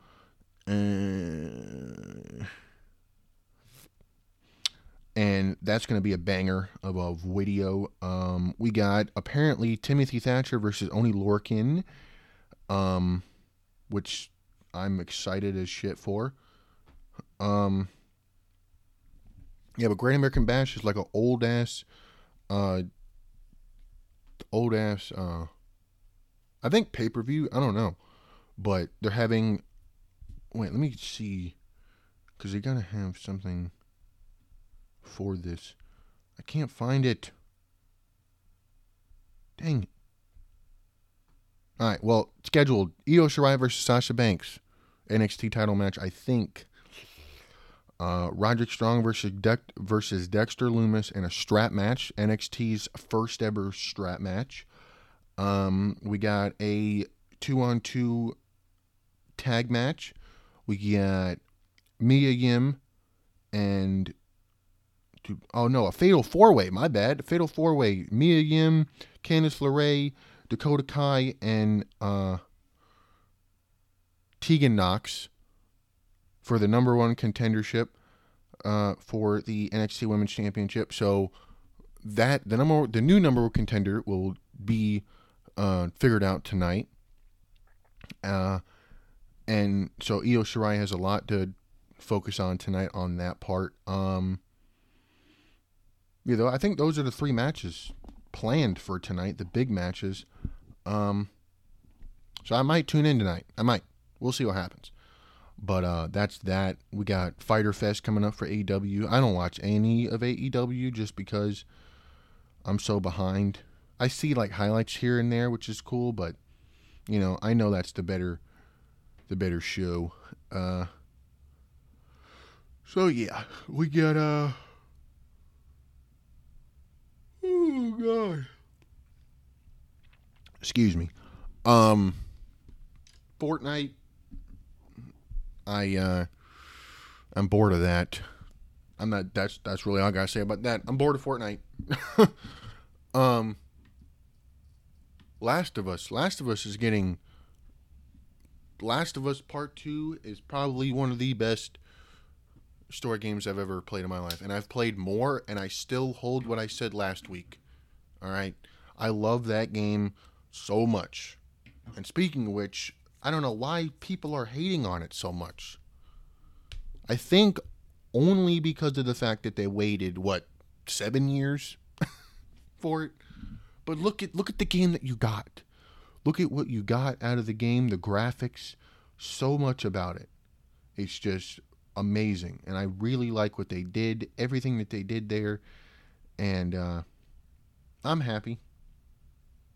Uh, 0.68 2.44
and 5.14 5.56
that's 5.62 5.86
going 5.86 5.98
to 5.98 6.02
be 6.02 6.12
a 6.12 6.18
banger 6.18 6.70
of 6.82 6.96
a 6.96 7.14
video. 7.14 7.88
Um, 8.02 8.54
we 8.58 8.70
got 8.70 9.08
apparently 9.16 9.76
Timothy 9.76 10.18
Thatcher 10.18 10.58
versus 10.58 10.88
Oney 10.92 11.12
Lorcan, 11.12 11.84
um, 12.68 13.22
which 13.88 14.30
I'm 14.74 14.98
excited 15.00 15.56
as 15.56 15.68
shit 15.68 15.98
for. 15.98 16.34
Um, 17.40 17.88
yeah, 19.76 19.88
but 19.88 19.98
Great 19.98 20.16
American 20.16 20.44
Bash 20.44 20.76
is 20.76 20.84
like 20.84 20.96
an 20.96 21.04
old 21.12 21.44
ass, 21.44 21.84
uh, 22.48 22.82
old 24.52 24.74
ass. 24.74 25.12
Uh, 25.12 25.46
I 26.62 26.68
think 26.68 26.92
pay 26.92 27.08
per 27.08 27.22
view. 27.22 27.48
I 27.52 27.60
don't 27.60 27.74
know, 27.74 27.96
but 28.56 28.88
they're 29.00 29.10
having. 29.10 29.62
Wait, 30.54 30.70
let 30.70 30.80
me 30.80 30.92
see, 30.96 31.56
because 32.36 32.52
they 32.52 32.60
gotta 32.60 32.80
have 32.80 33.18
something. 33.18 33.70
for 35.02 35.36
this. 35.36 35.74
I 36.38 36.42
can't 36.42 36.70
find 36.70 37.06
it. 37.06 37.30
Dang. 39.56 39.84
it. 39.84 39.88
All 41.78 41.88
right, 41.88 42.02
well, 42.02 42.32
scheduled 42.44 42.92
Io 43.08 43.26
Shirai 43.28 43.58
versus 43.58 43.84
Sasha 43.84 44.14
Banks, 44.14 44.58
NXT 45.10 45.52
title 45.52 45.74
match. 45.74 45.98
I 45.98 46.08
think. 46.08 46.66
Uh, 47.98 48.28
Roderick 48.32 48.70
Strong 48.70 49.02
versus 49.02 49.30
Dex- 49.30 49.62
versus 49.78 50.28
Dexter 50.28 50.66
Lumis 50.66 51.10
in 51.10 51.24
a 51.24 51.30
strap 51.30 51.72
match, 51.72 52.12
NXT's 52.18 52.88
first 52.96 53.42
ever 53.42 53.72
strap 53.72 54.20
match. 54.20 54.66
Um, 55.38 55.96
we 56.02 56.18
got 56.18 56.52
a 56.60 57.06
two 57.40 57.60
on 57.60 57.80
two 57.80 58.36
tag 59.36 59.70
match. 59.70 60.12
We 60.66 60.76
got 60.76 61.38
Mia 61.98 62.30
Yim 62.30 62.80
and 63.52 64.12
oh 65.54 65.68
no, 65.68 65.86
a 65.86 65.92
fatal 65.92 66.22
four 66.22 66.52
way. 66.52 66.70
My 66.70 66.88
bad, 66.88 67.20
a 67.20 67.22
fatal 67.22 67.48
four 67.48 67.74
way. 67.74 68.06
Mia 68.10 68.40
Yim, 68.40 68.86
Candice 69.24 69.58
LeRae, 69.60 70.12
Dakota 70.48 70.82
Kai, 70.82 71.34
and 71.40 71.84
uh, 72.00 72.38
Tegan 74.40 74.76
Nox 74.76 75.28
for 76.46 76.60
the 76.60 76.68
number 76.68 76.94
one 76.94 77.16
contendership 77.16 77.88
uh, 78.64 78.94
for 79.00 79.40
the 79.40 79.68
NXT 79.70 80.06
Women's 80.06 80.30
Championship. 80.30 80.92
So 80.92 81.32
that 82.04 82.48
the 82.48 82.56
number 82.56 82.86
the 82.86 83.00
new 83.00 83.18
number 83.18 83.40
one 83.42 83.50
contender 83.50 84.04
will 84.06 84.36
be 84.64 85.02
uh, 85.56 85.88
figured 85.98 86.22
out 86.22 86.44
tonight. 86.44 86.86
Uh, 88.22 88.60
and 89.48 89.90
so 90.00 90.20
Io 90.20 90.44
Shirai 90.44 90.76
has 90.76 90.92
a 90.92 90.96
lot 90.96 91.26
to 91.28 91.52
focus 91.98 92.38
on 92.38 92.58
tonight 92.58 92.90
on 92.94 93.16
that 93.16 93.40
part. 93.40 93.74
Um, 93.88 94.38
you 96.24 96.36
know, 96.36 96.46
I 96.46 96.58
think 96.58 96.78
those 96.78 96.96
are 96.96 97.02
the 97.02 97.10
three 97.10 97.32
matches 97.32 97.92
planned 98.30 98.78
for 98.78 99.00
tonight, 99.00 99.38
the 99.38 99.44
big 99.44 99.68
matches. 99.68 100.26
Um, 100.84 101.28
so 102.44 102.54
I 102.54 102.62
might 102.62 102.86
tune 102.86 103.04
in 103.04 103.18
tonight. 103.18 103.46
I 103.58 103.62
might. 103.62 103.82
We'll 104.20 104.30
see 104.30 104.44
what 104.44 104.54
happens. 104.54 104.92
But 105.58 105.84
uh, 105.84 106.08
that's 106.10 106.38
that. 106.38 106.76
We 106.92 107.04
got 107.04 107.42
Fyter 107.42 107.72
Fest 107.72 108.02
coming 108.02 108.24
up 108.24 108.34
for 108.34 108.46
AEW. 108.46 109.10
I 109.10 109.20
don't 109.20 109.34
watch 109.34 109.58
any 109.62 110.06
of 110.06 110.20
AEW 110.20 110.92
just 110.92 111.16
because 111.16 111.64
I'm 112.64 112.78
so 112.78 113.00
behind. 113.00 113.60
I 113.98 114.08
see 114.08 114.34
like 114.34 114.52
highlights 114.52 114.96
here 114.96 115.18
and 115.18 115.32
there, 115.32 115.50
which 115.50 115.68
is 115.68 115.80
cool, 115.80 116.12
but 116.12 116.36
you 117.08 117.18
know, 117.18 117.38
I 117.40 117.54
know 117.54 117.70
that's 117.70 117.92
the 117.92 118.02
better 118.02 118.40
the 119.28 119.36
better 119.36 119.60
show. 119.60 120.12
Uh 120.52 120.86
so 122.84 123.06
yeah, 123.06 123.44
we 123.68 123.88
got 123.88 124.16
uh 124.16 124.50
Oh 127.42 127.90
god. 127.98 128.46
Excuse 130.60 130.96
me. 130.96 131.10
Um 131.64 132.14
Fortnite 133.40 133.92
I 135.66 135.96
uh 135.96 136.26
I'm 137.34 137.48
bored 137.48 137.72
of 137.72 137.80
that. 137.80 138.20
I'm 138.98 139.10
not 139.10 139.34
that's 139.34 139.58
that's 139.64 139.86
really 139.86 140.00
all 140.00 140.08
I 140.08 140.12
gotta 140.12 140.28
say 140.28 140.40
about 140.40 140.62
that. 140.62 140.82
I'm 140.86 140.96
bored 140.96 141.16
of 141.16 141.24
Fortnite. 141.24 141.58
um 143.14 143.56
Last 145.40 145.76
of 145.76 145.86
Us. 145.86 146.10
Last 146.10 146.40
of 146.40 146.48
Us 146.48 146.64
is 146.64 146.76
getting 146.76 147.18
Last 148.80 149.16
of 149.16 149.26
Us 149.26 149.40
Part 149.40 149.76
2 149.76 150.20
is 150.22 150.40
probably 150.40 150.92
one 150.92 151.10
of 151.10 151.18
the 151.18 151.32
best 151.34 151.78
story 152.90 153.18
games 153.18 153.46
I've 153.46 153.58
ever 153.58 153.80
played 153.80 154.04
in 154.04 154.10
my 154.10 154.18
life. 154.18 154.40
And 154.40 154.52
I've 154.52 154.68
played 154.68 154.96
more 154.96 155.42
and 155.48 155.58
I 155.58 155.68
still 155.68 156.14
hold 156.14 156.46
what 156.46 156.58
I 156.58 156.66
said 156.66 156.94
last 156.94 157.28
week. 157.28 157.58
All 158.22 158.30
right. 158.30 158.54
I 158.98 159.08
love 159.08 159.46
that 159.46 159.72
game 159.72 160.14
so 160.50 160.86
much. 160.86 161.38
And 161.96 162.06
speaking 162.06 162.46
of 162.46 162.52
which, 162.52 162.94
I 163.26 163.32
don't 163.32 163.42
know 163.42 163.50
why 163.50 163.90
people 163.98 164.36
are 164.36 164.44
hating 164.44 164.86
on 164.86 165.02
it 165.02 165.12
so 165.12 165.32
much. 165.32 165.80
I 167.08 167.16
think 167.16 167.58
only 168.14 168.60
because 168.60 168.96
of 168.96 169.04
the 169.04 169.16
fact 169.16 169.42
that 169.42 169.56
they 169.56 169.66
waited 169.66 170.16
what 170.16 170.46
seven 170.86 171.28
years 171.28 171.76
for 172.78 173.02
it. 173.02 173.10
But 173.84 173.98
look 173.98 174.22
at 174.22 174.36
look 174.36 174.48
at 174.48 174.58
the 174.58 174.64
game 174.64 174.92
that 174.92 175.02
you 175.02 175.16
got. 175.16 175.62
Look 176.24 176.38
at 176.38 176.52
what 176.52 176.68
you 176.68 176.84
got 176.84 177.20
out 177.20 177.36
of 177.36 177.46
the 177.46 177.52
game, 177.52 177.88
the 177.88 177.98
graphics, 177.98 178.76
so 179.18 179.58
much 179.58 179.84
about 179.84 180.14
it. 180.14 180.28
It's 180.94 181.18
just 181.18 181.58
amazing, 181.96 182.62
and 182.64 182.78
I 182.78 182.82
really 182.82 183.32
like 183.32 183.58
what 183.58 183.70
they 183.70 183.82
did, 183.82 184.30
everything 184.38 184.78
that 184.78 184.90
they 184.90 185.02
did 185.02 185.28
there, 185.28 185.60
and 186.38 186.76
uh, 186.76 187.02
I'm 188.04 188.20
happy. 188.20 188.60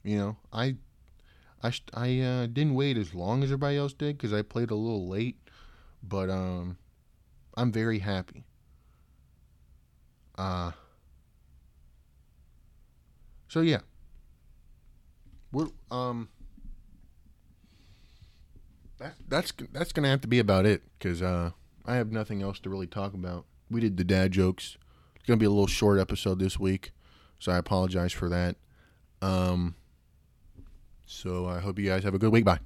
You 0.05 0.19
know, 0.19 0.37
I 0.53 0.77
I 1.62 1.73
I 1.94 2.20
uh, 2.20 2.46
didn't 2.46 2.75
wait 2.75 2.96
as 2.96 3.14
long 3.14 3.42
as 3.42 3.51
everybody 3.51 3.77
else 3.77 3.92
did 3.92 4.16
because 4.16 4.33
I 4.33 4.42
played 4.42 4.70
a 4.70 4.75
little 4.75 5.09
late, 5.09 5.38
but 6.03 6.31
um, 6.31 6.79
I'm 7.55 7.70
very 7.70 7.99
happy. 7.99 8.44
Uh, 10.38 10.73
so 13.49 13.61
yeah, 13.61 13.81
we're 15.53 15.68
um. 15.90 16.29
That, 18.99 19.14
that's 19.29 19.53
that's 19.73 19.92
gonna 19.92 20.09
have 20.09 20.20
to 20.23 20.29
be 20.29 20.38
about 20.38 20.66
it 20.66 20.83
because 20.99 21.23
uh, 21.23 21.51
I 21.87 21.96
have 21.96 22.12
nothing 22.12 22.42
else 22.42 22.61
to 22.61 22.70
really 22.70 22.87
talk 22.87 23.14
about. 23.14 23.46
We 23.70 23.81
did 23.81 23.96
the 23.96 24.05
dad 24.05 24.33
jokes. 24.33 24.77
It's 25.16 25.27
gonna 25.27 25.38
be 25.38 25.46
a 25.46 25.51
little 25.51 25.66
short 25.66 25.99
episode 25.99 26.38
this 26.38 26.59
week, 26.59 26.92
so 27.38 27.53
I 27.53 27.59
apologize 27.59 28.12
for 28.12 28.29
that. 28.31 28.57
Um, 29.23 29.75
so 31.11 31.46
I 31.46 31.59
hope 31.61 31.79
you 31.79 31.87
guys 31.88 32.05
have 32.05 32.14
a 32.14 32.18
good 32.18 32.33
week. 32.33 32.44
Bye. 32.44 32.59